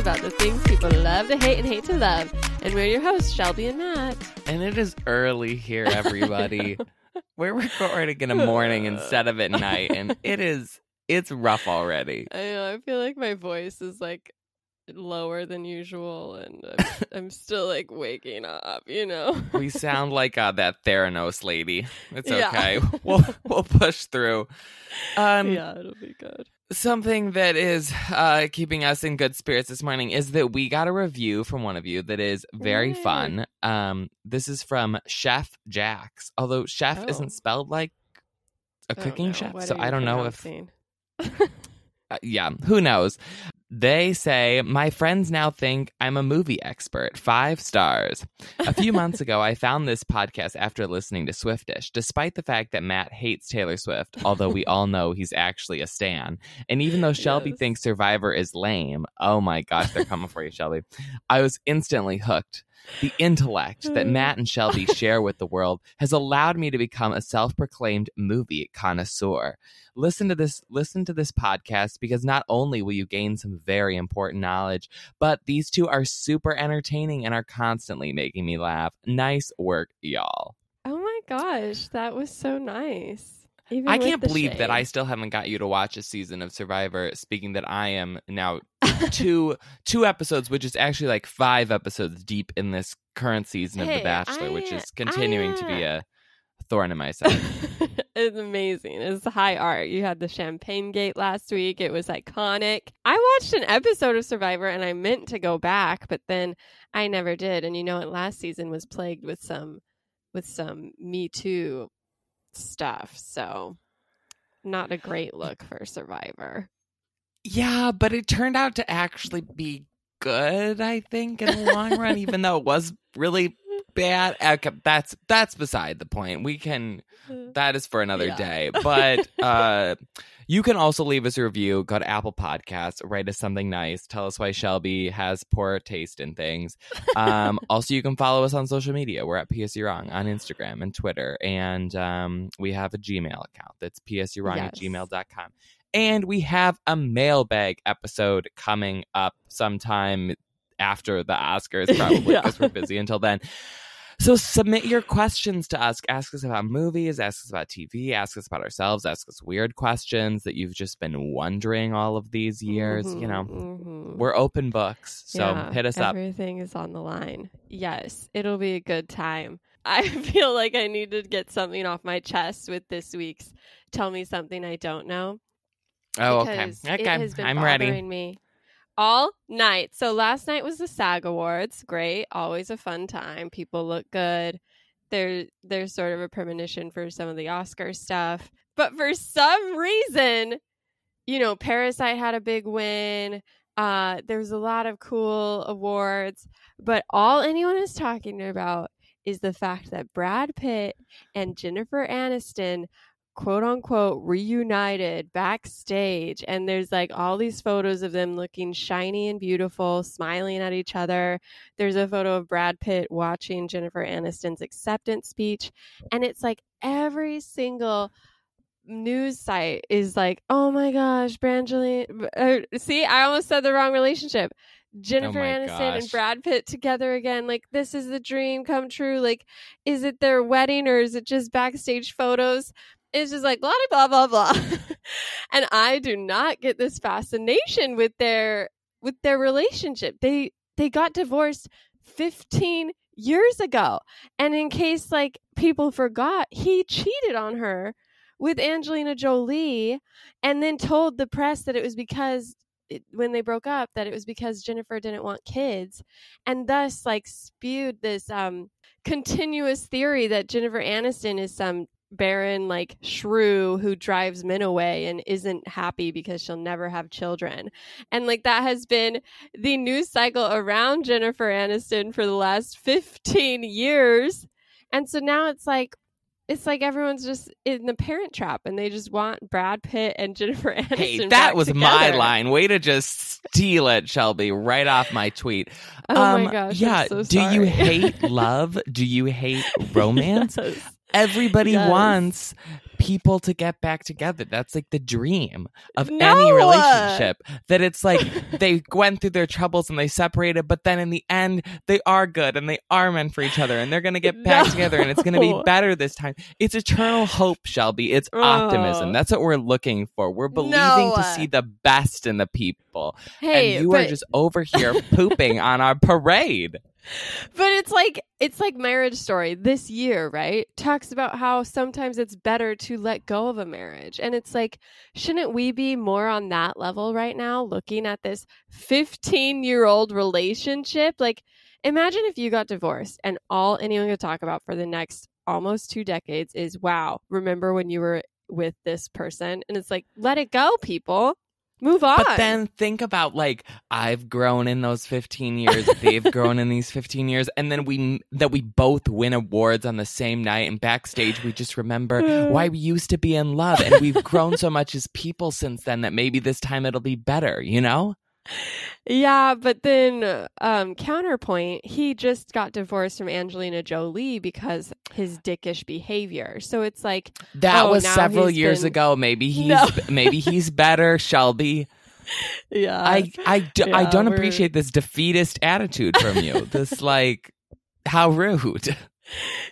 about 0.00 0.22
the 0.22 0.30
things 0.30 0.62
people 0.62 0.90
love 1.02 1.28
to 1.28 1.36
hate 1.36 1.58
and 1.58 1.66
hate 1.68 1.84
to 1.84 1.94
love. 1.94 2.32
And 2.62 2.72
we're 2.72 2.86
your 2.86 3.02
hosts, 3.02 3.32
Shelby 3.32 3.66
and 3.66 3.76
Matt. 3.76 4.16
And 4.46 4.62
it 4.62 4.78
is 4.78 4.96
early 5.06 5.56
here, 5.56 5.84
everybody. 5.84 6.78
We're 7.36 7.52
recording 7.52 8.18
in 8.20 8.30
the 8.30 8.34
morning 8.34 8.86
instead 8.86 9.28
of 9.28 9.40
at 9.40 9.50
night, 9.50 9.92
and 9.94 10.16
it 10.22 10.40
is 10.40 10.80
it's 11.08 11.30
rough 11.30 11.66
already. 11.68 12.26
I 12.32 12.38
know. 12.38 12.72
I 12.72 12.78
feel 12.78 12.98
like 12.98 13.16
my 13.18 13.34
voice 13.34 13.82
is 13.82 14.00
like 14.00 14.32
lower 14.88 15.44
than 15.44 15.64
usual, 15.66 16.36
and 16.36 16.64
I'm, 16.78 16.86
I'm 17.12 17.30
still 17.30 17.66
like 17.66 17.90
waking 17.90 18.44
up. 18.46 18.84
You 18.86 19.04
know. 19.06 19.40
We 19.52 19.68
sound 19.70 20.12
like 20.12 20.38
uh, 20.38 20.52
that 20.52 20.76
Theranos 20.84 21.44
lady. 21.44 21.86
It's 22.12 22.30
Yeah. 22.30 22.48
okay. 22.48 22.80
we'll 23.02 23.24
we'll 23.44 23.64
push 23.64 24.06
through. 24.06 24.46
Um, 25.16 25.50
yeah, 25.50 25.78
it'll 25.78 25.94
be 26.00 26.14
good. 26.18 26.46
Something 26.72 27.32
that 27.32 27.56
is 27.56 27.92
uh, 28.12 28.46
keeping 28.52 28.84
us 28.84 29.02
in 29.02 29.16
good 29.16 29.34
spirits 29.34 29.68
this 29.68 29.82
morning 29.82 30.10
is 30.12 30.30
that 30.32 30.52
we 30.52 30.68
got 30.68 30.86
a 30.86 30.92
review 30.92 31.42
from 31.42 31.64
one 31.64 31.76
of 31.76 31.84
you 31.84 32.02
that 32.02 32.20
is 32.20 32.46
very 32.54 32.90
Yay. 32.92 33.02
fun. 33.02 33.46
Um, 33.60 34.08
this 34.24 34.46
is 34.46 34.62
from 34.62 34.96
Chef 35.08 35.50
Jax, 35.66 36.30
although 36.38 36.66
chef 36.66 37.00
Oh. 37.00 37.08
isn't 37.08 37.32
spelled 37.32 37.70
like 37.70 37.90
a 38.88 38.94
cooking 38.94 39.32
chef, 39.32 39.60
so 39.64 39.74
are 39.74 39.78
you 39.78 39.82
I 39.84 39.90
don't 39.90 40.04
know 40.04 40.26
if 40.26 40.46
uh, 41.18 42.18
yeah, 42.22 42.50
who 42.50 42.80
knows? 42.80 43.18
They 43.72 44.14
say, 44.14 44.62
My 44.62 44.90
friends 44.90 45.30
now 45.30 45.50
think 45.52 45.92
I'm 46.00 46.16
a 46.16 46.22
movie 46.24 46.60
expert. 46.60 47.16
Five 47.16 47.60
stars. 47.60 48.26
A 48.58 48.72
few 48.72 48.92
months 48.92 49.20
ago, 49.20 49.40
I 49.40 49.54
found 49.54 49.86
this 49.86 50.02
podcast 50.02 50.56
after 50.56 50.88
listening 50.88 51.26
to 51.26 51.32
Swiftish, 51.32 51.92
despite 51.92 52.34
the 52.34 52.42
fact 52.42 52.72
that 52.72 52.82
Matt 52.82 53.12
hates 53.12 53.46
Taylor 53.48 53.76
Swift, 53.76 54.16
although 54.24 54.48
we 54.48 54.64
all 54.64 54.88
know 54.88 55.12
he's 55.12 55.32
actually 55.32 55.80
a 55.82 55.86
Stan. 55.86 56.38
And 56.68 56.82
even 56.82 57.00
though 57.00 57.12
Shelby 57.12 57.50
Yes. 57.50 57.58
thinks 57.60 57.82
Survivor 57.82 58.32
is 58.34 58.54
lame, 58.54 59.06
oh 59.20 59.40
my 59.40 59.62
gosh, 59.62 59.92
they're 59.92 60.04
coming 60.04 60.28
for 60.28 60.42
you, 60.42 60.50
Shelby. 60.50 60.80
I 61.28 61.40
was 61.42 61.60
instantly 61.64 62.16
hooked. 62.18 62.64
The 63.00 63.12
intellect 63.18 63.82
that 63.82 64.06
mm. 64.06 64.10
Matt 64.10 64.38
and 64.38 64.48
Shelby 64.48 64.86
share 64.94 65.22
with 65.22 65.38
the 65.38 65.46
world 65.46 65.80
has 65.98 66.12
allowed 66.12 66.56
me 66.58 66.70
to 66.70 66.78
become 66.78 67.12
a 67.12 67.22
self-proclaimed 67.22 68.10
movie 68.16 68.70
connoisseur. 68.74 69.56
Listen 69.94 70.28
to 70.28 70.34
this 70.34 70.62
listen 70.70 71.04
to 71.04 71.12
this 71.12 71.32
podcast 71.32 72.00
because 72.00 72.24
not 72.24 72.44
only 72.48 72.82
will 72.82 72.92
you 72.92 73.06
gain 73.06 73.36
some 73.36 73.58
very 73.64 73.96
important 73.96 74.40
knowledge, 74.40 74.88
but 75.18 75.40
these 75.46 75.70
two 75.70 75.88
are 75.88 76.04
super 76.04 76.56
entertaining 76.56 77.24
and 77.24 77.34
are 77.34 77.44
constantly 77.44 78.12
making 78.12 78.46
me 78.46 78.58
laugh. 78.58 78.92
Nice 79.06 79.52
work, 79.58 79.90
y'all. 80.00 80.54
Oh 80.84 80.98
my 80.98 81.20
gosh, 81.26 81.88
that 81.88 82.14
was 82.14 82.30
so 82.30 82.58
nice. 82.58 83.39
Even 83.70 83.88
I 83.88 83.98
can't 83.98 84.20
believe 84.20 84.58
that 84.58 84.70
I 84.70 84.82
still 84.82 85.04
haven't 85.04 85.30
got 85.30 85.48
you 85.48 85.58
to 85.58 85.66
watch 85.66 85.96
a 85.96 86.02
season 86.02 86.42
of 86.42 86.52
Survivor. 86.52 87.10
Speaking 87.14 87.52
that 87.52 87.68
I 87.68 87.88
am 87.88 88.18
now 88.28 88.60
two 89.10 89.56
two 89.84 90.04
episodes, 90.04 90.50
which 90.50 90.64
is 90.64 90.76
actually 90.76 91.08
like 91.08 91.26
five 91.26 91.70
episodes 91.70 92.24
deep 92.24 92.52
in 92.56 92.70
this 92.70 92.94
current 93.14 93.46
season 93.46 93.82
of 93.82 93.88
The 93.88 94.02
Bachelor, 94.02 94.52
which 94.52 94.72
is 94.72 94.84
continuing 94.96 95.54
to 95.56 95.66
be 95.66 95.84
uh, 95.84 95.98
a 95.98 96.64
thorn 96.68 96.90
in 96.90 96.98
my 96.98 97.12
side. 97.12 97.40
it's 98.16 98.36
amazing. 98.36 99.00
It's 99.00 99.24
high 99.24 99.56
art. 99.56 99.88
You 99.88 100.02
had 100.02 100.20
the 100.20 100.28
Champagne 100.28 100.92
Gate 100.92 101.16
last 101.16 101.52
week. 101.52 101.80
It 101.80 101.92
was 101.92 102.08
iconic. 102.08 102.80
I 103.04 103.36
watched 103.38 103.52
an 103.54 103.64
episode 103.64 104.16
of 104.16 104.24
Survivor 104.24 104.68
and 104.68 104.84
I 104.84 104.92
meant 104.92 105.28
to 105.28 105.38
go 105.38 105.58
back, 105.58 106.08
but 106.08 106.20
then 106.28 106.54
I 106.92 107.08
never 107.08 107.36
did. 107.36 107.64
And 107.64 107.76
you 107.76 107.84
know 107.84 107.98
what? 107.98 108.08
Last 108.08 108.38
season 108.38 108.70
was 108.70 108.86
plagued 108.86 109.24
with 109.24 109.40
some 109.40 109.80
with 110.32 110.46
some 110.46 110.92
Me 110.98 111.28
Too 111.28 111.88
stuff. 112.52 113.16
So 113.16 113.76
not 114.64 114.92
a 114.92 114.96
great 114.98 115.34
look 115.34 115.62
for 115.62 115.84
Survivor. 115.86 116.68
yeah, 117.44 117.92
but 117.92 118.12
it 118.12 118.26
turned 118.26 118.56
out 118.56 118.74
to 118.76 118.90
actually 118.90 119.40
be 119.40 119.86
good, 120.20 120.80
I 120.80 121.00
think, 121.00 121.40
in 121.42 121.50
the 121.50 121.62
long 121.72 121.96
run, 121.96 122.18
even 122.18 122.42
though 122.42 122.58
it 122.58 122.64
was 122.64 122.92
really 123.16 123.56
bad. 123.94 124.36
Okay, 124.42 124.70
that's 124.84 125.16
that's 125.28 125.54
beside 125.54 125.98
the 125.98 126.06
point. 126.06 126.44
We 126.44 126.58
can 126.58 127.02
that 127.54 127.76
is 127.76 127.86
for 127.86 128.02
another 128.02 128.26
Yeah. 128.26 128.36
day. 128.36 128.70
But 128.82 129.26
uh 129.40 129.94
you 130.50 130.64
can 130.64 130.74
also 130.74 131.04
leave 131.04 131.26
us 131.26 131.38
a 131.38 131.44
review. 131.44 131.84
Go 131.84 132.00
to 132.00 132.08
Apple 132.10 132.32
Podcasts, 132.32 133.00
write 133.04 133.28
us 133.28 133.38
something 133.38 133.70
nice. 133.70 134.04
Tell 134.08 134.26
us 134.26 134.36
why 134.36 134.50
Shelby 134.50 135.08
has 135.08 135.44
poor 135.44 135.78
taste 135.78 136.18
in 136.18 136.34
things. 136.34 136.76
Um, 137.14 137.60
also, 137.70 137.94
you 137.94 138.02
can 138.02 138.16
follow 138.16 138.42
us 138.42 138.52
on 138.52 138.66
social 138.66 138.92
media. 138.92 139.24
We're 139.24 139.36
at 139.36 139.48
PS 139.48 139.76
You're 139.76 139.86
Wrong 139.86 140.10
on 140.10 140.26
Instagram 140.26 140.82
and 140.82 140.92
Twitter. 140.92 141.38
And 141.40 141.94
um, 141.94 142.48
we 142.58 142.72
have 142.72 142.94
a 142.94 142.98
Gmail 142.98 143.44
account 143.44 143.76
that's 143.78 144.00
pswrong 144.00 144.56
at 144.58 144.80
Yes. 144.82 144.90
gmail.com. 144.90 145.52
And 145.94 146.24
we 146.24 146.40
have 146.40 146.80
a 146.84 146.96
mailbag 146.96 147.78
episode 147.86 148.48
coming 148.56 149.04
up 149.14 149.34
sometime 149.46 150.34
after 150.80 151.22
the 151.22 151.32
Oscars, 151.34 151.96
probably 151.96 152.32
Yeah. 152.34 152.40
because 152.40 152.58
we're 152.58 152.70
busy 152.70 152.96
until 152.98 153.20
then. 153.20 153.38
So 154.20 154.36
submit 154.36 154.84
your 154.84 155.00
questions 155.00 155.66
to 155.68 155.82
us. 155.82 156.02
Ask 156.10 156.34
us 156.34 156.44
about 156.44 156.66
movies, 156.66 157.18
ask 157.18 157.42
us 157.42 157.48
about 157.48 157.68
TV, 157.68 158.12
ask 158.12 158.36
us 158.36 158.46
about 158.46 158.60
ourselves, 158.60 159.06
ask 159.06 159.26
us 159.30 159.42
weird 159.42 159.76
questions 159.76 160.42
that 160.42 160.54
you've 160.54 160.74
just 160.74 161.00
been 161.00 161.32
wondering 161.32 161.94
all 161.94 162.18
of 162.18 162.30
these 162.30 162.62
years. 162.62 163.06
You 163.06 163.26
know, 163.26 163.44
Mhm, 163.44 163.80
mhm. 163.82 164.16
we're 164.18 164.36
open 164.36 164.68
books. 164.68 165.22
So 165.26 165.38
Yeah, 165.38 165.72
hit 165.72 165.86
us 165.86 165.96
up. 165.96 166.14
Everything 166.14 166.58
is 166.58 166.74
on 166.74 166.92
the 166.92 167.00
line. 167.00 167.48
Yes, 167.70 168.28
it'll 168.34 168.58
be 168.58 168.74
a 168.74 168.80
good 168.80 169.08
time. 169.08 169.58
I 169.86 170.06
feel 170.06 170.52
like 170.52 170.74
I 170.74 170.86
need 170.86 171.12
to 171.12 171.22
get 171.22 171.50
something 171.50 171.86
off 171.86 172.04
my 172.04 172.20
chest 172.20 172.68
with 172.68 172.86
this 172.88 173.14
week's 173.14 173.54
Tell 173.90 174.10
Me 174.10 174.24
Something 174.24 174.66
I 174.66 174.76
Don't 174.76 175.06
Know. 175.06 175.40
Oh, 176.18 176.40
okay. 176.40 176.64
Okay. 176.84 177.02
It 177.04 177.06
has 177.06 177.32
been 177.34 177.46
I'm 177.46 177.56
bothering 177.56 177.80
ready. 177.80 178.02
me 178.02 178.36
all 179.00 179.32
night. 179.48 179.88
So 179.94 180.12
last 180.12 180.46
night 180.46 180.62
was 180.62 180.76
the 180.76 180.86
SAG 180.86 181.24
Awards. 181.24 181.82
Great, 181.86 182.26
always 182.32 182.68
a 182.68 182.76
fun 182.76 183.06
time. 183.06 183.48
People 183.48 183.88
look 183.88 184.04
good. 184.10 184.60
There, 185.10 185.46
there's 185.64 185.94
sort 185.94 186.12
of 186.12 186.20
a 186.20 186.28
premonition 186.28 186.90
for 186.90 187.08
some 187.08 187.26
of 187.26 187.36
the 187.36 187.48
Oscar 187.48 187.94
stuff. 187.94 188.50
But 188.76 188.92
for 188.92 189.14
some 189.14 189.78
reason, 189.78 190.56
you 191.26 191.38
know, 191.38 191.56
Parasite 191.56 192.18
had 192.18 192.34
a 192.34 192.42
big 192.42 192.66
win. 192.66 193.40
Uh, 193.78 194.20
there's 194.28 194.50
a 194.50 194.58
lot 194.58 194.84
of 194.84 194.98
cool 194.98 195.64
awards, 195.64 196.46
but 196.78 197.02
all 197.08 197.40
anyone 197.40 197.78
is 197.78 197.94
talking 197.94 198.42
about 198.42 198.90
is 199.24 199.40
the 199.40 199.54
fact 199.54 199.92
that 199.92 200.12
Brad 200.12 200.54
Pitt 200.56 200.94
and 201.34 201.56
Jennifer 201.56 202.06
Aniston 202.06 202.84
quote 203.34 203.62
unquote 203.62 204.22
reunited 204.24 205.32
backstage. 205.32 206.44
And 206.46 206.68
there's 206.68 206.92
like 206.92 207.10
all 207.14 207.36
these 207.36 207.60
photos 207.60 208.02
of 208.02 208.12
them 208.12 208.36
looking 208.36 208.72
shiny 208.72 209.28
and 209.28 209.40
beautiful 209.40 210.02
smiling 210.02 210.58
at 210.58 210.72
each 210.72 210.96
other. 210.96 211.40
There's 211.78 211.96
a 211.96 212.08
photo 212.08 212.36
of 212.36 212.48
brad 212.48 212.80
pitt 212.80 213.10
watching 213.10 213.68
jennifer 213.68 214.04
aniston's 214.04 214.62
acceptance 214.62 215.28
speech. 215.28 215.70
And 216.12 216.24
it's 216.24 216.42
like 216.42 216.60
every 216.82 217.40
single 217.40 218.10
news 218.86 219.38
site 219.38 219.84
is 219.88 220.16
like 220.16 220.42
oh 220.48 220.70
my 220.70 220.90
gosh 220.90 221.36
brangelina 221.36 222.28
uh, 222.36 222.78
see 222.78 223.04
i 223.04 223.22
almost 223.22 223.46
said 223.46 223.60
the 223.60 223.72
wrong 223.72 223.92
relationship. 223.92 224.52
Jennifer 225.00 225.38
my 225.38 225.44
aniston 225.46 225.68
gosh. 225.68 226.02
and 226.02 226.10
brad 226.10 226.42
pitt 226.42 226.66
together 226.66 227.14
again. 227.14 227.46
Like 227.46 227.62
this 227.70 227.94
is 227.94 228.08
the 228.08 228.18
dream 228.18 228.64
come 228.64 228.88
true. 228.88 229.20
Like 229.20 229.44
is 229.84 230.02
it 230.02 230.18
their 230.18 230.42
wedding 230.42 230.88
or 230.88 230.98
is 230.98 231.14
it 231.14 231.24
just 231.24 231.52
backstage 231.52 232.14
photos 232.14 232.72
it's 233.12 233.30
just 233.30 233.44
like 233.44 233.60
blah 233.60 233.72
blah 233.90 234.08
blah 234.08 234.26
blah 234.26 234.52
and 235.52 235.66
i 235.72 235.98
do 235.98 236.16
not 236.16 236.60
get 236.60 236.78
this 236.78 236.98
fascination 236.98 237.96
with 237.96 238.12
their 238.18 238.70
with 239.02 239.14
their 239.22 239.38
relationship. 239.38 240.16
They 240.20 240.52
they 240.76 240.88
got 240.88 241.12
divorced 241.12 241.68
15 242.02 242.92
years 243.16 243.60
ago. 243.60 244.00
And 244.38 244.54
in 244.54 244.70
case 244.70 245.12
like 245.12 245.38
people 245.56 245.90
forgot 245.90 246.46
he 246.50 246.84
cheated 246.84 247.34
on 247.36 247.56
her 247.56 247.94
with 248.38 248.58
angelina 248.58 249.14
jolie 249.14 250.00
and 250.42 250.62
then 250.62 250.78
told 250.78 251.18
the 251.18 251.26
press 251.26 251.62
that 251.62 251.76
it 251.76 251.82
was 251.82 251.94
because 251.94 252.54
it, 252.88 253.02
when 253.12 253.32
they 253.32 253.42
broke 253.42 253.66
up 253.66 253.90
that 253.94 254.06
it 254.06 254.12
was 254.14 254.24
because 254.24 254.62
jennifer 254.62 254.98
didn't 254.98 255.22
want 255.22 255.44
kids 255.44 256.02
and 256.46 256.66
thus 256.66 257.04
like 257.04 257.26
spewed 257.26 258.00
this 258.00 258.30
um 258.30 258.70
continuous 259.04 259.86
theory 259.86 260.26
that 260.26 260.48
jennifer 260.48 260.80
aniston 260.80 261.38
is 261.38 261.54
some 261.54 261.86
barren 262.12 262.68
like 262.68 262.96
shrew 263.02 263.78
who 263.78 263.94
drives 263.94 264.44
men 264.44 264.62
away 264.62 265.06
and 265.06 265.22
isn't 265.26 265.66
happy 265.68 266.10
because 266.10 266.42
she'll 266.42 266.56
never 266.56 266.88
have 266.88 267.10
children 267.10 267.70
and 268.10 268.26
like 268.26 268.42
that 268.42 268.62
has 268.62 268.84
been 268.86 269.20
the 269.58 269.76
news 269.76 270.10
cycle 270.10 270.46
around 270.52 271.04
jennifer 271.04 271.48
aniston 271.50 272.12
for 272.12 272.26
the 272.26 272.34
last 272.34 272.78
15 272.78 273.62
years 273.62 274.46
and 274.92 275.08
so 275.08 275.20
now 275.20 275.48
it's 275.48 275.66
like 275.66 275.94
it's 276.48 276.66
like 276.66 276.82
everyone's 276.82 277.24
just 277.24 277.48
in 277.64 277.86
the 277.86 277.94
parent 277.94 278.32
trap 278.32 278.62
and 278.64 278.76
they 278.76 278.90
just 278.90 279.12
want 279.12 279.38
brad 279.48 279.80
pitt 279.80 280.16
and 280.18 280.34
jennifer 280.36 280.74
aniston 280.74 280.96
Hey, 280.96 281.26
that 281.28 281.54
was 281.54 281.72
my 281.72 282.10
line. 282.10 282.50
Way 282.50 282.66
to 282.66 282.80
just 282.80 283.40
steal 283.54 283.86
it, 283.86 284.08
Shelby, 284.08 284.50
right 284.50 284.86
off 284.86 285.12
my 285.12 285.30
tweet. 285.30 285.68
oh 286.08 286.20
um, 286.20 286.44
my 286.44 286.52
gosh 286.52 286.80
yeah. 286.80 287.04
So 287.04 287.22
do 287.22 287.40
you 287.40 287.62
hate 287.66 288.22
love? 288.24 288.76
Do 288.90 289.06
you 289.06 289.26
hate 289.26 289.64
romance? 289.92 290.58
Yes. 290.60 290.96
Everybody 291.14 291.72
Yes. 291.72 291.88
wants 291.90 292.54
people 292.98 293.40
to 293.40 293.54
get 293.54 293.80
back 293.80 294.04
together. 294.04 294.44
That's 294.44 294.74
like 294.74 294.90
the 294.90 294.98
dream 294.98 295.68
of 295.96 296.10
any 296.10 296.52
relationship. 296.52 297.42
That 297.68 297.80
it's 297.80 298.04
like 298.04 298.20
they 298.58 298.82
went 298.92 299.22
through 299.22 299.30
their 299.30 299.46
troubles 299.46 299.88
and 299.88 299.98
they 299.98 300.06
separated, 300.08 300.68
but 300.68 300.84
then 300.84 300.98
in 300.98 301.08
the 301.08 301.24
end, 301.30 301.62
they 301.86 302.00
are 302.04 302.26
good 302.26 302.58
and 302.58 302.68
they 302.68 302.78
are 302.90 303.10
meant 303.10 303.34
for 303.34 303.40
each 303.40 303.58
other 303.58 303.78
and 303.78 303.90
they're 303.90 304.02
going 304.02 304.14
to 304.14 304.20
get 304.20 304.42
back 304.44 304.66
No. 304.66 304.70
together 304.70 305.00
and 305.00 305.10
it's 305.10 305.22
going 305.22 305.32
to 305.34 305.40
be 305.40 305.62
better 305.64 305.94
this 305.96 306.14
time. 306.14 306.34
It's 306.58 306.74
eternal 306.74 307.24
hope, 307.24 307.60
Shelby. 307.64 308.12
It's 308.12 308.28
optimism. 308.34 309.08
Oh. 309.08 309.12
That's 309.14 309.30
what 309.30 309.40
we're 309.40 309.56
looking 309.56 310.06
for. 310.14 310.30
We're 310.30 310.48
believing 310.48 310.78
No. 310.78 311.14
to 311.16 311.22
see 311.22 311.46
the 311.46 311.62
best 311.62 312.26
in 312.26 312.36
the 312.36 312.46
people. 312.46 313.16
Hey, 313.40 313.76
and 313.76 313.84
you 313.84 313.90
but, 313.92 314.04
are 314.04 314.08
just 314.08 314.24
over 314.34 314.62
here 314.62 314.92
pooping 315.12 315.58
on 315.58 315.80
our 315.80 315.94
parade. 315.94 316.76
But 317.56 317.72
it's 317.72 317.90
like 317.90 318.20
it's 318.38 318.60
like 318.60 318.76
marriage 318.76 319.14
story 319.14 319.54
this 319.54 319.90
year, 319.90 320.28
right? 320.28 320.66
Talks 320.76 321.12
about 321.12 321.38
how 321.38 321.62
sometimes 321.62 322.18
it's 322.18 322.36
better 322.36 322.74
to 322.76 322.98
let 322.98 323.26
go 323.26 323.48
of 323.48 323.58
a 323.58 323.66
marriage. 323.66 324.20
And 324.20 324.34
it's 324.34 324.54
like, 324.54 324.78
shouldn't 325.14 325.52
we 325.52 325.72
be 325.72 325.96
more 325.96 326.26
on 326.26 326.48
that 326.50 326.78
level 326.78 327.12
right 327.14 327.36
now, 327.36 327.62
looking 327.62 328.06
at 328.06 328.22
this 328.22 328.46
15 328.70 329.64
year 329.64 329.84
old 329.84 330.12
relationship? 330.12 331.16
Like, 331.18 331.42
imagine 331.84 332.22
if 332.24 332.38
you 332.38 332.50
got 332.50 332.66
divorced 332.66 333.20
and 333.24 333.38
all 333.48 333.78
anyone 333.80 334.08
could 334.08 334.20
talk 334.20 334.42
about 334.42 334.62
for 334.64 334.74
the 334.74 334.86
next 334.86 335.28
almost 335.46 335.90
two 335.90 336.04
decades 336.04 336.54
is, 336.54 336.78
wow, 336.78 337.20
remember 337.28 337.74
when 337.74 337.90
you 337.90 338.00
were 338.00 338.22
with 338.48 338.74
this 338.84 339.08
person? 339.08 339.62
And 339.68 339.76
it's 339.76 339.90
like, 339.90 340.06
let 340.16 340.38
it 340.38 340.50
go, 340.50 340.76
people. 340.82 341.34
Move 341.80 342.04
on. 342.04 342.18
But 342.18 342.36
then 342.36 342.66
think 342.66 343.00
about 343.00 343.34
like 343.34 343.64
I've 343.90 344.28
grown 344.28 344.68
in 344.68 344.82
those 344.82 345.06
15 345.06 345.58
years, 345.58 345.86
they've 346.00 346.24
grown 346.30 346.58
in 346.58 346.68
these 346.68 346.90
15 346.90 347.28
years 347.28 347.48
and 347.56 347.70
then 347.70 347.84
we 347.84 348.20
that 348.32 348.50
we 348.50 348.60
both 348.60 349.08
win 349.08 349.32
awards 349.32 349.86
on 349.86 349.96
the 349.96 350.06
same 350.06 350.42
night 350.42 350.68
and 350.68 350.80
backstage 350.80 351.42
we 351.42 351.52
just 351.52 351.76
remember 351.76 352.48
why 352.50 352.68
we 352.68 352.78
used 352.78 353.10
to 353.10 353.18
be 353.18 353.34
in 353.34 353.54
love 353.54 353.80
and 353.80 354.00
we've 354.00 354.22
grown 354.24 354.56
so 354.56 354.70
much 354.70 354.94
as 354.94 355.06
people 355.08 355.50
since 355.50 355.84
then 355.84 356.02
that 356.02 356.12
maybe 356.12 356.38
this 356.38 356.60
time 356.60 356.84
it'll 356.86 357.00
be 357.00 357.16
better, 357.16 357.60
you 357.62 357.80
know? 357.80 358.14
Yeah, 359.08 359.54
but 359.54 359.82
then 359.82 360.46
um 360.60 360.94
counterpoint, 360.94 361.84
he 361.84 362.14
just 362.14 362.52
got 362.52 362.72
divorced 362.72 363.18
from 363.18 363.28
Angelina 363.28 363.82
Jolie 363.82 364.38
because 364.38 364.92
his 365.12 365.38
dickish 365.38 365.84
behavior. 365.86 366.60
So 366.60 366.82
it's 366.82 367.04
like 367.04 367.32
That 367.56 367.84
Oh, 367.86 367.90
was 367.90 368.04
several 368.06 368.50
years 368.50 368.80
been- 368.80 368.88
ago. 368.88 369.16
Maybe 369.16 369.50
he's 369.50 369.68
No. 369.68 369.86
maybe 370.08 370.38
he's 370.40 370.70
better, 370.70 371.18
Shelby. 371.18 371.86
yeah. 372.70 373.00
I 373.00 373.30
I, 373.46 373.60
do, 373.60 373.84
I 373.84 374.02
yeah, 374.02 374.10
don't 374.10 374.26
we're- 374.26 374.36
appreciate 374.36 374.72
this 374.72 374.90
defeatist 374.90 375.58
attitude 375.62 376.16
from 376.18 376.38
you. 376.38 376.60
this 376.70 377.00
like 377.02 377.52
how 378.06 378.30
rude. 378.30 378.96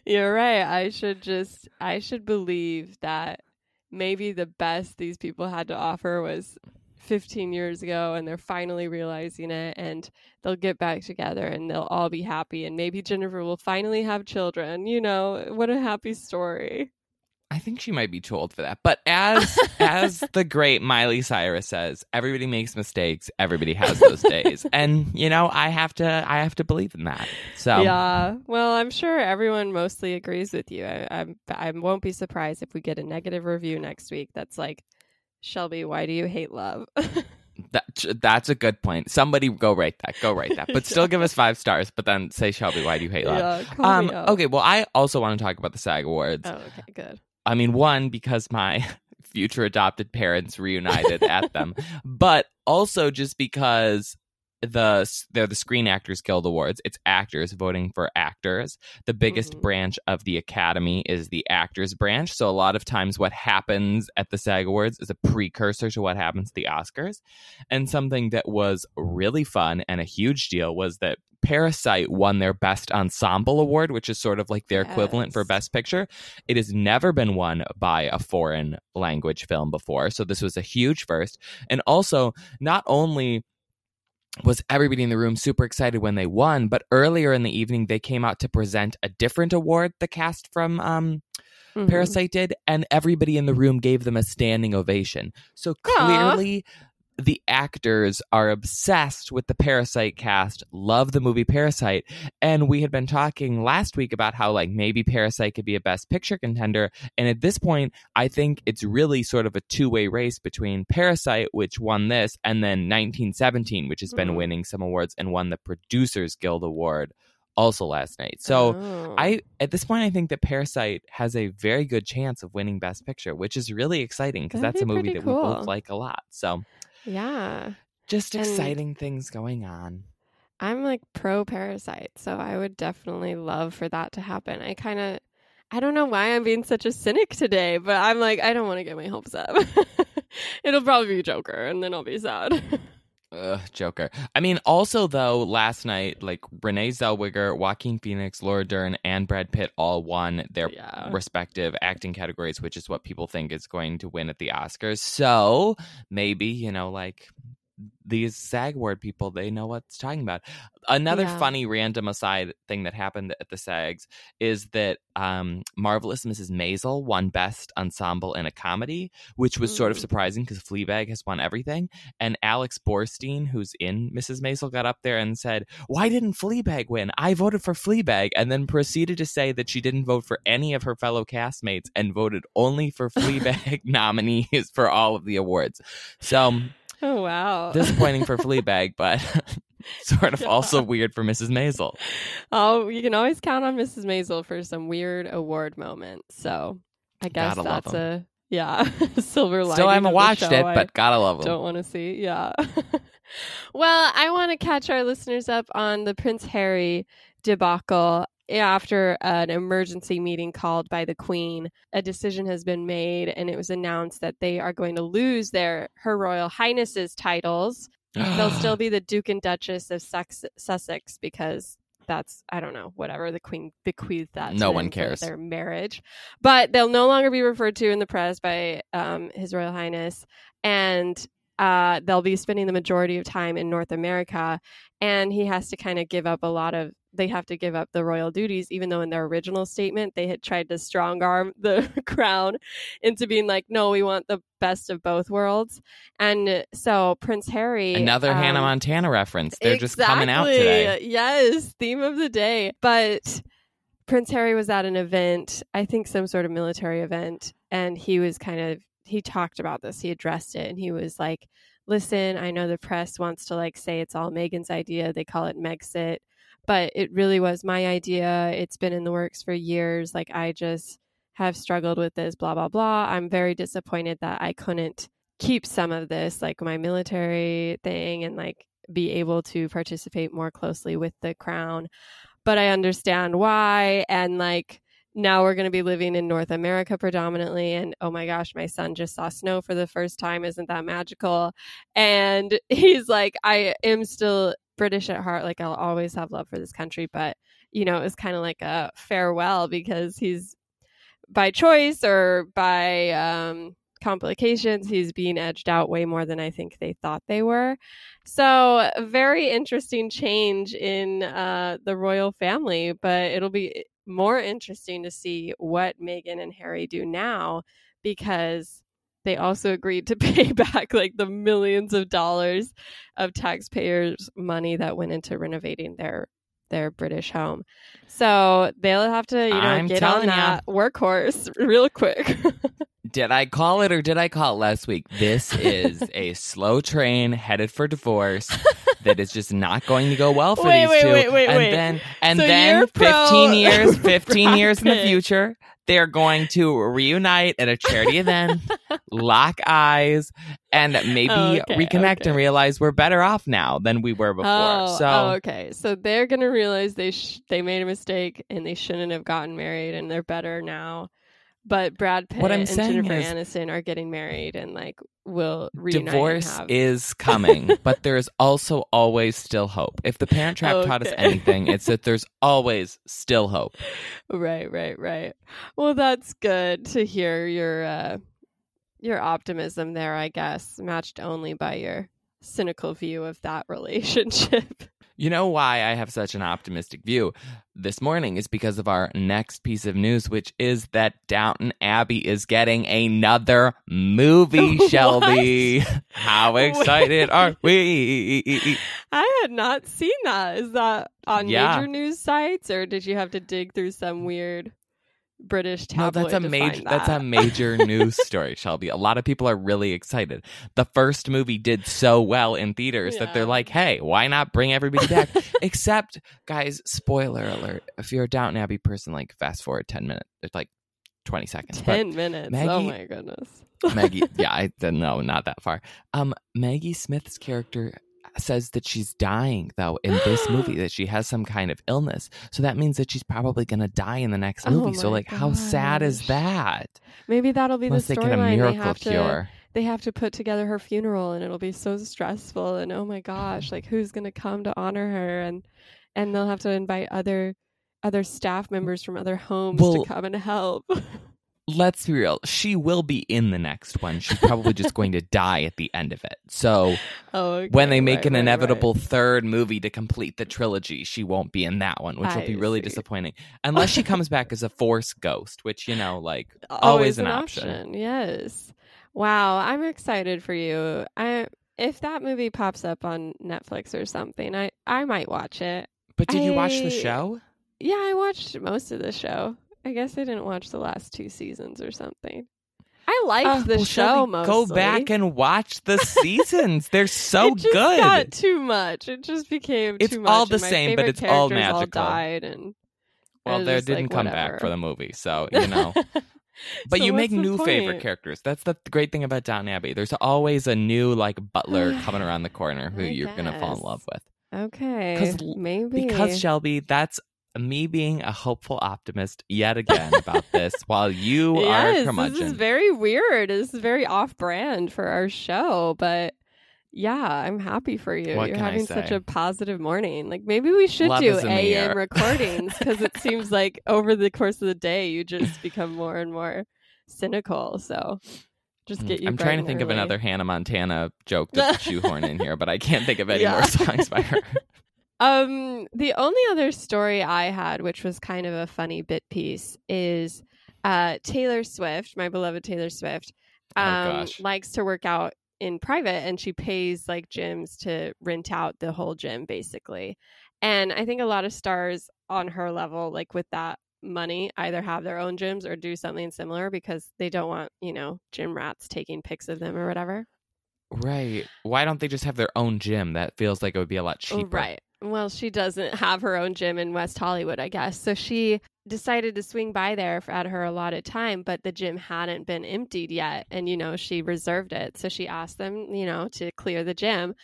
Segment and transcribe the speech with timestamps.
[0.06, 0.62] You're right.
[0.62, 3.41] I should just I should believe that
[3.91, 6.56] maybe the best these people had to offer was
[7.08, 10.10] 15 years ago and they're finally realizing it and
[10.43, 14.26] they'll get back together and they'll all be happy and maybe Jennifer will finally have
[14.26, 14.87] children.
[14.87, 16.93] You know, what a happy story.
[17.50, 18.81] I think she might be too old for that.
[18.84, 23.31] But as as the great Miley Cyrus says, everybody makes mistakes.
[23.38, 27.05] Everybody has those days, and you know I have to I have to believe in
[27.05, 27.26] that.
[27.56, 28.37] So Yeah.
[28.46, 30.84] Well, I'm sure everyone mostly agrees with you.
[30.84, 34.58] I, I'm, I won't be surprised if we get a negative review next week that's
[34.58, 34.84] like,
[35.40, 36.87] Shelby, why do you hate love?
[37.73, 37.85] that
[38.20, 39.11] that's a good point.
[39.11, 40.17] Somebody go write that.
[40.20, 40.69] Go write that.
[40.73, 41.90] But still give us five stars.
[41.90, 43.67] But then say Shelby, why do you hate love?
[43.79, 46.49] yeah, Um, okay, well, I also want to talk about the SAG Awards.
[46.49, 47.20] Oh, okay, good.
[47.46, 48.87] I mean, one, because my
[49.23, 51.75] future adopted parents reunited at them,
[52.05, 54.17] but also just because
[54.62, 56.81] the they're the Screen Actors Guild Awards.
[56.84, 58.76] It's actors voting for actors.
[59.06, 59.62] The biggest Mhm.
[59.62, 62.32] branch of the Academy is the actors branch.
[62.32, 66.02] So a lot of times what happens at the SAG Awards is a precursor to
[66.02, 67.20] what happens at the Oscars.
[67.70, 72.52] And something that was really fun and a huge deal was that Parasite won their
[72.52, 76.08] Best Ensemble Award, which is sort of like their equivalent for Best Picture.
[76.49, 80.10] It has never been won by a foreign language film before.
[80.10, 81.38] So this was a huge first.
[81.70, 83.44] And also, not only
[84.44, 87.86] was everybody in the room super excited when they won, but earlier in the evening,
[87.86, 91.22] they came out to present a different award the cast from um,
[91.76, 91.88] Mhm.
[91.88, 95.32] Parasite did, and everybody in the room gave them a standing ovation.
[95.54, 96.64] So clearly,
[97.20, 102.05] the actors are obsessed with the Parasite cast, love the movie Parasite.
[102.41, 105.81] And we had been talking last week about how, like, maybe Parasite could be a
[105.81, 106.91] best picture contender.
[107.17, 110.84] And at this point, I think it's really sort of a two way race between
[110.84, 114.37] Parasite, which won this, and then 1917, which has been Mhm.
[114.37, 117.13] winning some awards and won the Producers Guild Award
[117.56, 118.37] also last night.
[118.41, 118.77] So.
[118.77, 119.15] Oh.
[119.19, 122.79] I at this point I think that Parasite has a very good chance of winning
[122.79, 125.96] Best Picture, which is really exciting because that's a movie that we both like a
[125.96, 126.22] lot.
[126.31, 126.63] So
[127.05, 127.72] yeah.
[128.06, 130.05] just And- exciting things going on.
[130.60, 134.60] I'm like pro parasite, so I would definitely love for that to happen.
[134.60, 135.19] I kind of,
[135.70, 138.67] I don't know why I'm being such a cynic today, but I'm like, I don't
[138.67, 139.56] want to get my hopes up.
[140.64, 142.60] It'll probably be Joker, and then I'll be sad.
[143.31, 144.11] Ugh, Joker.
[144.35, 149.53] I mean, also though, last night, like Renee Zellweger, Joaquin Phoenix, Laura Dern, and Brad
[149.53, 151.11] Pitt all won their yeah.
[151.11, 155.01] respective acting categories, which is what people think is going to win at the Oscars.
[155.01, 155.77] So
[156.11, 157.29] maybe, you know, like
[158.05, 160.41] these SAG award people, they know what's talking about.
[160.89, 161.39] Another Yeah.
[161.39, 164.06] funny random aside thing that happened at the SAGs
[164.41, 166.49] is that um, Marvelous Mrs.
[166.51, 170.01] Maisel won Best Ensemble in a Comedy, which was sort of Mm.
[170.01, 171.89] surprising because Fleabag has won everything.
[172.20, 174.41] And Alex Borstein, who's in Mrs.
[174.41, 177.11] Maisel, got up there and said, Why didn't Fleabag win?
[177.19, 178.31] I voted for Fleabag.
[178.37, 181.87] And then proceeded to say that she didn't vote for any of her fellow castmates
[181.97, 185.81] and voted only for Fleabag nominees for all of the awards.
[186.20, 186.61] So
[187.02, 187.72] Oh wow.
[187.72, 189.20] disappointing for Fleabag, but
[190.02, 190.46] sort of Yeah.
[190.48, 191.48] also weird for Mrs.
[191.48, 191.94] Maisel.
[192.52, 194.05] oh, you can always count on Mrs.
[194.05, 196.22] Maisel for some weird award moment.
[196.31, 196.81] So
[197.22, 198.82] I guess Gotta that's a yeah
[199.19, 199.74] silver lining.
[199.76, 201.46] Still haven't watched it, but gotta love them.
[201.46, 202.14] don't want to see.
[202.22, 202.52] Yeah.
[203.74, 207.06] well, I want to catch our listeners up on the Prince Harry
[207.43, 208.26] debacle.
[208.50, 213.56] After an emergency meeting called by the Queen, a decision has been made, and it
[213.56, 217.88] was announced that they are going to lose their Her Royal Highness's titles.
[218.14, 221.76] They'll still be the Duke and Duchess of Sex- Sussex because
[222.06, 224.55] that's I don't know whatever the Queen bequeathed that.
[224.55, 225.20] No one cares.
[225.20, 226.02] their marriage,
[226.40, 230.24] but they'll no longer be referred to in the press by um, His Royal Highness,
[230.64, 231.24] and
[231.58, 234.58] uh, they'll be spending the majority of time in North America,
[235.00, 236.93] and he has to kind of give up a lot of.
[237.12, 240.27] They have to give up the royal duties, even though in their original statement they
[240.27, 242.56] had tried to strong arm the crown
[243.03, 245.81] into being like, no, we want the best of both worlds.
[246.19, 249.56] And so Prince Harry, Another Hannah um, Montana reference.
[249.60, 251.00] They're just coming out today.
[251.03, 252.72] Yes, theme of the day.
[252.81, 253.43] But
[254.06, 258.19] Prince Harry was at an event, I think some sort of military event, and he
[258.19, 260.00] was kind of he talked about this.
[260.00, 261.46] He addressed it and he was like,
[261.86, 265.12] "Listen, I know the press wants to like say it's all Meghan's idea.
[265.12, 266.19] They call it Megxit,
[266.69, 268.51] but it really was my idea.
[268.51, 270.15] It's been in the works for years.
[270.15, 270.98] Like I just
[271.32, 273.06] have struggled with this blah blah blah.
[273.08, 275.08] I'm very disappointed that I couldn't
[275.39, 280.51] keep some of this like my military thing and like be able to participate more
[280.51, 281.89] closely with the crown.
[282.44, 284.05] But I understand why.
[284.10, 284.82] And like
[285.15, 287.72] now we're going to be living in North America predominantly.
[287.72, 290.44] And oh my gosh, my son just saw snow for the first time.
[290.44, 291.53] Isn't that magical?
[291.94, 295.44] And he's like, I am still British at heart.
[295.44, 297.06] Like I'll always have love for this country.
[297.13, 297.37] But,
[297.73, 300.55] you know, it was kind of like a farewell because he's
[301.29, 306.79] by choice or by um, complications, he's being edged out way more than I think
[306.79, 307.77] they thought they were.
[308.25, 315.11] So, very interesting change in uh, the royal family, but it'll be more interesting to
[315.11, 317.63] see what Meghan and Harry do now
[318.03, 318.82] because
[319.29, 322.73] they also agreed to pay back like the millions of dollars
[323.17, 326.27] of taxpayers' money that went into renovating their
[326.70, 327.63] their British home.
[328.06, 332.37] So they'll have to, you know, I'm get on that workhorse real quick.
[333.11, 335.06] Did I call it or did I call it last week?
[335.19, 338.55] This is a slow train headed for divorce
[339.05, 341.13] that is just not going to go well for Wait, these wait, two.
[341.13, 341.70] wait, wait, and wait.
[341.70, 345.08] then and So then you're 15 years, 15 Brad years in the Pitt.
[345.88, 348.60] Future, they're going to reunite at a charity event,
[349.10, 350.30] lock eyes,
[350.72, 352.30] and maybe Oh, okay, reconnect okay.
[352.30, 354.50] and realize we're better off now than we were before.
[354.50, 355.70] Oh, so oh, okay.
[355.72, 359.56] So they're gonna realize they sh- they made a mistake and they shouldn't have gotten
[359.56, 361.08] married, and they're better now.
[361.66, 364.98] But Brad Pitt and Jennifer is- Aniston are getting married and like
[365.29, 370.01] will Divorce is coming, but there's also always still hope.
[370.05, 373.77] If the Parent Trap taught us anything, it's that there's always still hope.
[374.31, 375.35] right, right, right.
[375.77, 378.19] Well, that's good to hear your uh,
[379.01, 380.15] your optimism there.
[380.15, 382.08] I guess matched only by your
[382.41, 384.85] cynical view of that relationship.
[385.20, 387.32] You know why I have such an optimistic view
[387.75, 392.19] this morning is because of our next piece of news, which is that Downton Abbey
[392.25, 394.79] is getting another movie?
[394.89, 395.81] Shelby.
[396.13, 398.79] How excited are we?
[399.10, 400.58] I had not seen that.
[400.58, 401.75] Is that on Yeah.
[401.77, 404.70] major news sites, or did you have to dig through some weird
[405.40, 406.14] British tabloid.
[406.14, 408.88] No, that's a major find that's a major news story, Shelby.
[408.88, 410.44] A lot of people are really excited.
[410.74, 414.72] The first movie did so well in theaters that they're like, "Hey, why not bring
[414.72, 415.28] everybody back?"
[415.62, 420.28] Except, guys, spoiler alert: if you're a Downton Abbey person, like fast forward ten minutes,
[420.42, 420.68] it's like
[421.24, 421.80] twenty seconds.
[421.80, 422.50] But ten minutes.
[422.54, 423.48] oh my goodness.
[423.94, 425.80] Maggie, yeah, I no, not that far.
[426.12, 427.92] Um, Maggie Smith's character
[428.37, 432.31] says that she's dying though in this movie that she has some kind of illness
[432.53, 435.15] so that means that she's probably gonna die in the next Oh movie so my
[435.15, 436.89] like how sad is that
[437.27, 438.51] Maybe that'll be unless the they storyline.
[438.51, 441.98] They miracle have to they have to put together her funeral, and it'll be so
[441.98, 442.77] stressful.
[442.77, 445.43] And oh my gosh, like who's gonna come to honor her?
[445.43, 445.63] And
[446.17, 447.55] and they'll have to invite other
[448.03, 450.84] other staff members from other homes Well, to come and help.
[451.69, 455.20] let's be real she will be in the next one she's probably just going to
[455.20, 456.96] die at the end of it so
[457.34, 459.03] oh, okay, when they make right, an right, inevitable right.
[459.03, 462.46] third movie to complete the trilogy, she won't be in that one, which will I
[462.46, 462.89] be really see.
[462.89, 463.34] disappointing.
[463.65, 467.94] Unless she comes back as a force ghost, which, you know, like always, an, option.
[467.94, 468.72] Yes.
[469.15, 471.05] Wow, I'm excited for you.
[471.17, 471.46] I
[471.77, 475.89] if that movie pops up on Netflix or something, I I might watch it.
[476.17, 477.41] But did you watch the show?
[477.79, 479.56] Yeah, I watched most of the show.
[479.88, 482.46] I guess I didn't watch the last two seasons or something.
[483.10, 484.52] I liked Ah, the well, show mostly.
[484.52, 486.88] Go back and watch the seasons.
[486.88, 487.98] They're so it just good.
[488.00, 489.08] got too much.
[489.08, 490.30] It just became It's too much.
[490.30, 491.86] all the same, but it's all magical.
[491.86, 492.74] died and
[493.46, 494.52] well, they didn't like, come whatever.
[494.52, 495.94] back for the movie, so you know.
[496.90, 498.42] But So you make new favorite characters.
[498.42, 499.94] That's the great thing about Downton Abbey.
[499.94, 503.74] There's always a new like butler coming around the corner who I you're gonna fall
[503.74, 504.22] in love with.
[504.54, 507.20] Okay, maybe Because Shelby, that's
[507.56, 512.35] me being a hopeful optimist yet again about this while you yes, are curmudgeon.
[512.35, 513.50] This is very weird.
[513.50, 516.35] This is very off brand for our show, but
[516.92, 518.37] yeah, I'm happy for you.
[518.37, 520.28] What You're having such a positive morning.
[520.28, 523.81] Like maybe we should Love do is in the AM recordings because it seems like
[523.87, 526.64] over the course of the day you just become more and more
[527.07, 527.78] cynical.
[527.78, 528.18] So
[528.87, 529.28] just mm, get you.
[529.28, 532.78] I'm trying to think of another Hannah Montana joke to shoehorn in here, but I
[532.78, 533.52] can't think of any Yeah.
[533.52, 534.40] more songs by her.
[535.20, 539.77] Um, the only other story I had, which was kind of a funny bit piece,
[539.88, 540.42] is
[540.85, 543.33] uh, Taylor Swift, my beloved Taylor Swift,
[543.77, 544.38] Oh, um, gosh.
[544.38, 548.92] likes to work out in private, and she pays like gyms to rent out the
[548.92, 550.16] whole gym, basically.
[550.62, 554.83] And I think a lot of stars on her level, like with that money, either
[554.83, 558.57] have their own gyms or do something similar because they don't want, you know, gym
[558.57, 560.27] rats taking pics of them or whatever.
[560.90, 561.51] Right.
[561.62, 563.12] Why don't they just have their own gym?
[563.12, 564.44] That feels like it would be a lot Oh, cheaper.
[564.44, 564.81] Right.
[565.00, 568.00] Well, she doesn't have her own gym in West Hollywood, I guess.
[568.00, 571.96] So she decided to swing by there for, at her allotted time, but the gym
[571.96, 573.46] hadn't been emptied yet.
[573.50, 574.96] And, you know, she reserved it.
[574.98, 577.35] So she asked them, you know, to clear the gym.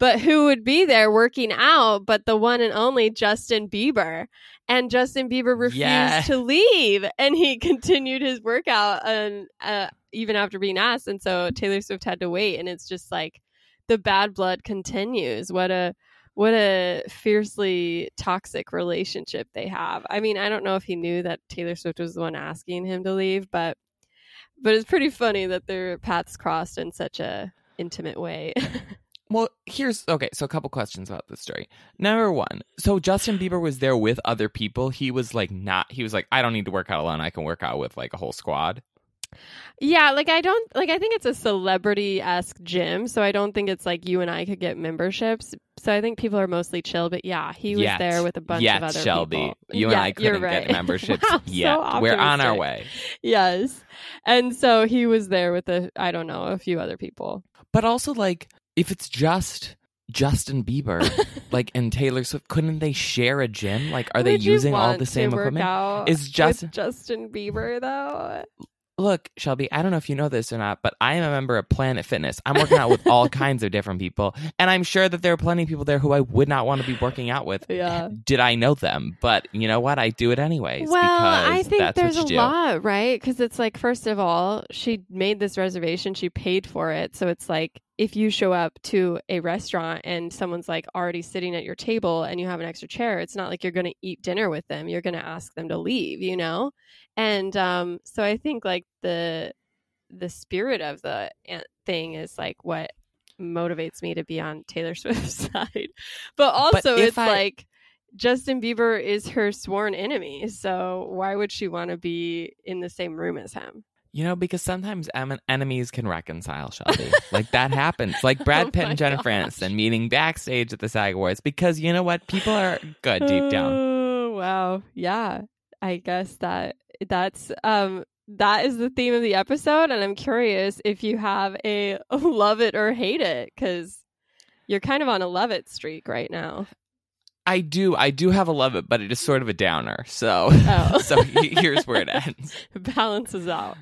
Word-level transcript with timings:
But 0.00 0.20
who 0.20 0.46
would 0.46 0.64
be 0.64 0.86
there 0.86 1.10
working 1.12 1.52
out 1.52 2.04
but 2.04 2.26
the 2.26 2.36
one 2.36 2.60
and 2.60 2.72
only 2.72 3.10
Justin 3.10 3.68
Bieber? 3.68 4.26
And 4.66 4.90
Justin 4.90 5.28
Bieber 5.28 5.56
refused 5.56 5.78
Yeah. 5.78 6.22
to 6.22 6.38
leave. 6.38 7.04
And 7.16 7.36
he 7.36 7.58
continued 7.60 8.22
his 8.22 8.40
workout 8.40 9.06
and, 9.06 9.46
uh, 9.60 9.88
even 10.12 10.34
after 10.34 10.58
being 10.58 10.78
asked. 10.78 11.06
And 11.06 11.22
so 11.22 11.50
Taylor 11.50 11.80
Swift 11.80 12.02
had 12.02 12.20
to 12.20 12.30
wait. 12.30 12.58
And 12.58 12.68
it's 12.68 12.88
just 12.88 13.12
like 13.12 13.40
the 13.86 13.98
bad 13.98 14.34
blood 14.34 14.64
continues. 14.64 15.52
What 15.52 15.70
a 15.70 15.94
what 16.34 16.52
a 16.52 17.02
fiercely 17.08 18.10
toxic 18.16 18.72
relationship 18.72 19.48
they 19.54 19.68
have. 19.68 20.04
I 20.10 20.20
mean, 20.20 20.36
I 20.36 20.48
don't 20.48 20.64
know 20.64 20.76
if 20.76 20.84
he 20.84 20.96
knew 20.96 21.22
that 21.22 21.40
Taylor 21.48 21.76
Swift 21.76 22.00
was 22.00 22.14
the 22.14 22.20
one 22.20 22.34
asking 22.34 22.86
him 22.86 23.04
to 23.04 23.12
leave, 23.12 23.50
but 23.50 23.76
but 24.62 24.74
it's 24.74 24.88
pretty 24.88 25.10
funny 25.10 25.46
that 25.46 25.66
their 25.66 25.98
paths 25.98 26.36
crossed 26.36 26.78
in 26.78 26.92
such 26.92 27.20
a 27.20 27.52
intimate 27.78 28.20
way. 28.20 28.54
Well, 29.30 29.48
here's 29.66 30.04
okay. 30.06 30.28
So, 30.32 30.44
a 30.44 30.48
couple 30.48 30.68
questions 30.70 31.08
about 31.08 31.26
this 31.28 31.40
story. 31.40 31.68
Number 31.98 32.30
one, 32.30 32.60
so 32.78 33.00
Justin 33.00 33.38
Bieber 33.38 33.60
was 33.60 33.78
there 33.78 33.96
with 33.96 34.20
other 34.24 34.48
people. 34.48 34.90
He 34.90 35.10
was 35.10 35.34
like, 35.34 35.50
not, 35.50 35.90
he 35.90 36.02
was 36.02 36.12
like, 36.12 36.28
I 36.30 36.42
don't 36.42 36.52
need 36.52 36.66
to 36.66 36.70
work 36.70 36.90
out 36.90 37.00
alone. 37.00 37.20
I 37.20 37.30
can 37.30 37.42
work 37.42 37.62
out 37.62 37.78
with 37.78 37.96
like 37.96 38.12
a 38.12 38.16
whole 38.16 38.32
squad. 38.32 38.82
Yeah, 39.80 40.12
like 40.12 40.28
I 40.28 40.40
don't 40.40 40.74
like 40.76 40.90
I 40.90 40.98
think 40.98 41.14
it's 41.14 41.26
a 41.26 41.34
celebrity 41.34 42.20
esque 42.20 42.60
gym, 42.62 43.08
so 43.08 43.22
I 43.22 43.32
don't 43.32 43.52
think 43.52 43.68
it's 43.68 43.84
like 43.86 44.08
you 44.08 44.20
and 44.20 44.30
I 44.30 44.44
could 44.44 44.60
get 44.60 44.76
memberships. 44.78 45.54
So 45.80 45.92
I 45.92 46.00
think 46.00 46.18
people 46.18 46.38
are 46.38 46.46
mostly 46.46 46.80
chill, 46.82 47.10
but 47.10 47.24
yeah, 47.24 47.52
he 47.52 47.74
was 47.74 47.82
Yet. 47.82 47.98
there 47.98 48.22
with 48.22 48.36
a 48.36 48.40
bunch 48.40 48.62
Yet, 48.62 48.76
of 48.76 48.82
other 48.84 49.00
Shelby. 49.00 49.36
people. 49.36 49.56
You 49.72 49.88
and 49.90 50.00
I 50.00 50.12
couldn't 50.12 50.40
right. 50.40 50.66
get 50.66 50.72
memberships 50.72 51.24
Wow, 51.30 51.40
yet. 51.46 51.76
so 51.76 52.00
We're 52.00 52.16
on 52.16 52.40
our 52.40 52.54
way. 52.54 52.86
Yes. 53.22 53.82
And 54.24 54.54
so 54.54 54.86
he 54.86 55.06
was 55.06 55.28
there 55.28 55.52
with 55.52 55.68
a 55.68 55.90
I 55.96 56.10
don't 56.12 56.26
know, 56.26 56.44
a 56.44 56.58
few 56.58 56.80
other 56.80 56.96
people. 56.96 57.42
But 57.72 57.84
also, 57.84 58.14
like, 58.14 58.48
if 58.76 58.90
it's 58.92 59.08
just 59.08 59.74
Justin 60.10 60.62
Bieber, 60.62 61.02
like, 61.50 61.72
and 61.74 61.92
Taylor 61.92 62.22
Swift, 62.22 62.46
couldn't 62.48 62.78
they 62.78 62.92
share 62.92 63.40
a 63.40 63.48
gym? 63.48 63.90
Like, 63.90 64.08
are 64.14 64.22
they 64.22 64.32
Would 64.32 64.44
you 64.44 64.52
using 64.52 64.74
all 64.74 64.96
the 64.96 65.06
same 65.06 65.32
equipment? 65.34 66.08
Is 66.08 66.28
Justin- 66.28 66.70
Justin 66.70 67.30
Bieber 67.30 67.80
though? 67.80 68.44
Look, 68.96 69.28
Shelby, 69.36 69.70
I 69.72 69.82
don't 69.82 69.90
know 69.90 69.96
if 69.96 70.08
you 70.08 70.14
know 70.14 70.28
this 70.28 70.52
or 70.52 70.58
not, 70.58 70.80
but 70.82 70.94
I 71.00 71.14
am 71.14 71.24
a 71.24 71.30
member 71.30 71.58
of 71.58 71.68
Planet 71.68 72.04
Fitness. 72.04 72.40
I'm 72.46 72.54
working 72.54 72.78
out 72.78 72.90
with 72.90 73.06
all 73.08 73.28
kinds 73.44 73.64
of 73.64 73.72
different 73.72 73.98
people, 73.98 74.36
and 74.58 74.70
I'm 74.70 74.84
sure 74.84 75.08
that 75.08 75.20
there 75.20 75.32
are 75.32 75.36
plenty 75.36 75.64
of 75.64 75.68
people 75.68 75.84
there 75.84 75.98
who 75.98 76.12
I 76.12 76.20
would 76.20 76.48
not 76.48 76.64
want 76.64 76.80
to 76.80 76.86
be 76.86 76.96
working 77.00 77.28
out 77.28 77.44
with. 77.44 77.66
Yeah. 77.68 78.08
Did 78.24 78.38
I 78.38 78.54
know 78.54 78.74
them? 78.74 79.18
But 79.20 79.48
you 79.50 79.66
know 79.66 79.80
what? 79.80 79.98
I 79.98 80.10
do 80.10 80.30
it 80.30 80.38
anyways. 80.38 80.88
Well, 80.88 81.02
because 81.02 81.48
I 81.50 81.62
think 81.64 81.94
there's 81.96 82.16
a 82.16 82.24
do. 82.24 82.36
lot, 82.36 82.84
right? 82.84 83.20
Because 83.20 83.40
it's 83.40 83.58
like, 83.58 83.76
first 83.78 84.06
of 84.06 84.20
all, 84.20 84.64
she 84.70 85.04
made 85.10 85.40
this 85.40 85.58
reservation, 85.58 86.14
she 86.14 86.30
paid 86.30 86.66
for 86.66 86.92
it. 86.92 87.16
So 87.16 87.26
it's 87.26 87.48
like, 87.48 87.80
if 87.96 88.16
you 88.16 88.28
show 88.30 88.52
up 88.52 88.76
to 88.82 89.20
a 89.28 89.40
restaurant 89.40 90.00
and 90.04 90.32
someone's 90.32 90.68
like 90.68 90.86
already 90.94 91.22
sitting 91.22 91.54
at 91.54 91.62
your 91.62 91.76
table 91.76 92.24
and 92.24 92.40
you 92.40 92.46
have 92.46 92.60
an 92.60 92.66
extra 92.66 92.88
chair, 92.88 93.20
it's 93.20 93.36
not 93.36 93.48
like 93.48 93.62
you're 93.62 93.72
going 93.72 93.86
to 93.86 93.94
eat 94.02 94.20
dinner 94.20 94.50
with 94.50 94.66
them. 94.66 94.88
You're 94.88 95.00
going 95.00 95.14
to 95.14 95.24
ask 95.24 95.54
them 95.54 95.68
to 95.68 95.78
leave, 95.78 96.20
you 96.20 96.36
know? 96.36 96.72
And 97.16 97.56
um, 97.56 98.00
so 98.04 98.22
I 98.22 98.36
think 98.36 98.64
like 98.64 98.86
the 99.02 99.52
the 100.10 100.28
spirit 100.28 100.80
of 100.80 101.02
the 101.02 101.30
thing 101.86 102.14
is 102.14 102.36
like 102.38 102.56
what 102.62 102.90
motivates 103.40 104.02
me 104.02 104.14
to 104.14 104.24
be 104.24 104.40
on 104.40 104.64
Taylor 104.66 104.94
Swift's 104.94 105.48
side. 105.52 105.88
But 106.36 106.54
also, 106.54 106.96
if 106.96 107.08
it's 107.08 107.18
I- 107.18 107.26
like 107.28 107.66
Justin 108.16 108.60
Bieber 108.60 109.00
is 109.02 109.28
her 109.30 109.50
sworn 109.52 109.94
enemy. 109.94 110.48
So 110.48 111.08
why 111.10 111.34
would 111.34 111.50
she 111.50 111.68
want 111.68 111.90
to 111.90 111.96
be 111.96 112.54
in 112.64 112.80
the 112.80 112.90
same 112.90 113.14
room 113.16 113.36
as 113.36 113.52
him? 113.52 113.84
You 114.12 114.22
know, 114.22 114.36
because 114.36 114.62
sometimes 114.62 115.10
em- 115.12 115.40
enemies 115.48 115.90
can 115.90 116.06
reconcile, 116.06 116.70
Shelby. 116.70 117.10
like 117.32 117.50
that 117.50 117.72
happens. 117.72 118.14
Like 118.22 118.40
Oh 118.42 118.44
Brad 118.44 118.72
Pitt 118.72 118.84
my 118.84 118.90
and 118.90 118.98
Jennifer 118.98 119.24
gosh. 119.30 119.46
Aniston 119.56 119.74
meeting 119.74 120.08
backstage 120.08 120.72
at 120.72 120.78
the 120.78 120.88
SAG 120.88 121.14
Awards. 121.14 121.40
Because 121.40 121.80
you 121.80 121.92
know 121.92 122.04
what? 122.04 122.24
People 122.28 122.52
are 122.52 122.78
good 123.02 123.26
deep 123.26 123.50
down. 123.50 123.72
Oh, 123.72 124.30
wow. 124.36 124.82
Yeah. 124.94 125.42
I 125.82 125.96
guess 125.96 126.36
that 126.36 126.76
that's 127.08 127.52
um 127.62 128.04
that 128.28 128.64
is 128.64 128.78
the 128.78 128.90
theme 128.90 129.14
of 129.14 129.22
the 129.22 129.34
episode 129.34 129.90
and 129.90 130.02
I'm 130.02 130.14
curious 130.14 130.80
if 130.84 131.02
you 131.02 131.18
have 131.18 131.56
a 131.64 131.98
love 132.10 132.60
it 132.60 132.74
or 132.74 132.92
hate 132.92 133.20
it 133.20 133.52
cuz 133.58 133.98
you're 134.66 134.80
kind 134.80 135.02
of 135.02 135.08
on 135.08 135.20
a 135.22 135.26
love 135.26 135.50
it 135.50 135.68
streak 135.68 136.08
right 136.08 136.30
now. 136.30 136.66
I 137.46 137.60
do. 137.60 137.94
I 137.94 138.08
do 138.08 138.30
have 138.30 138.48
a 138.48 138.52
love 138.52 138.74
it, 138.74 138.88
but 138.88 139.02
it 139.02 139.12
is 139.12 139.20
sort 139.20 139.42
of 139.42 139.50
a 139.50 139.52
downer. 139.52 140.04
So, 140.06 140.48
Oh. 140.50 140.98
so 141.04 141.22
here's 141.22 141.86
where 141.86 142.00
it 142.00 142.08
ends. 142.26 142.56
Balances 142.74 143.46
out. 143.48 143.76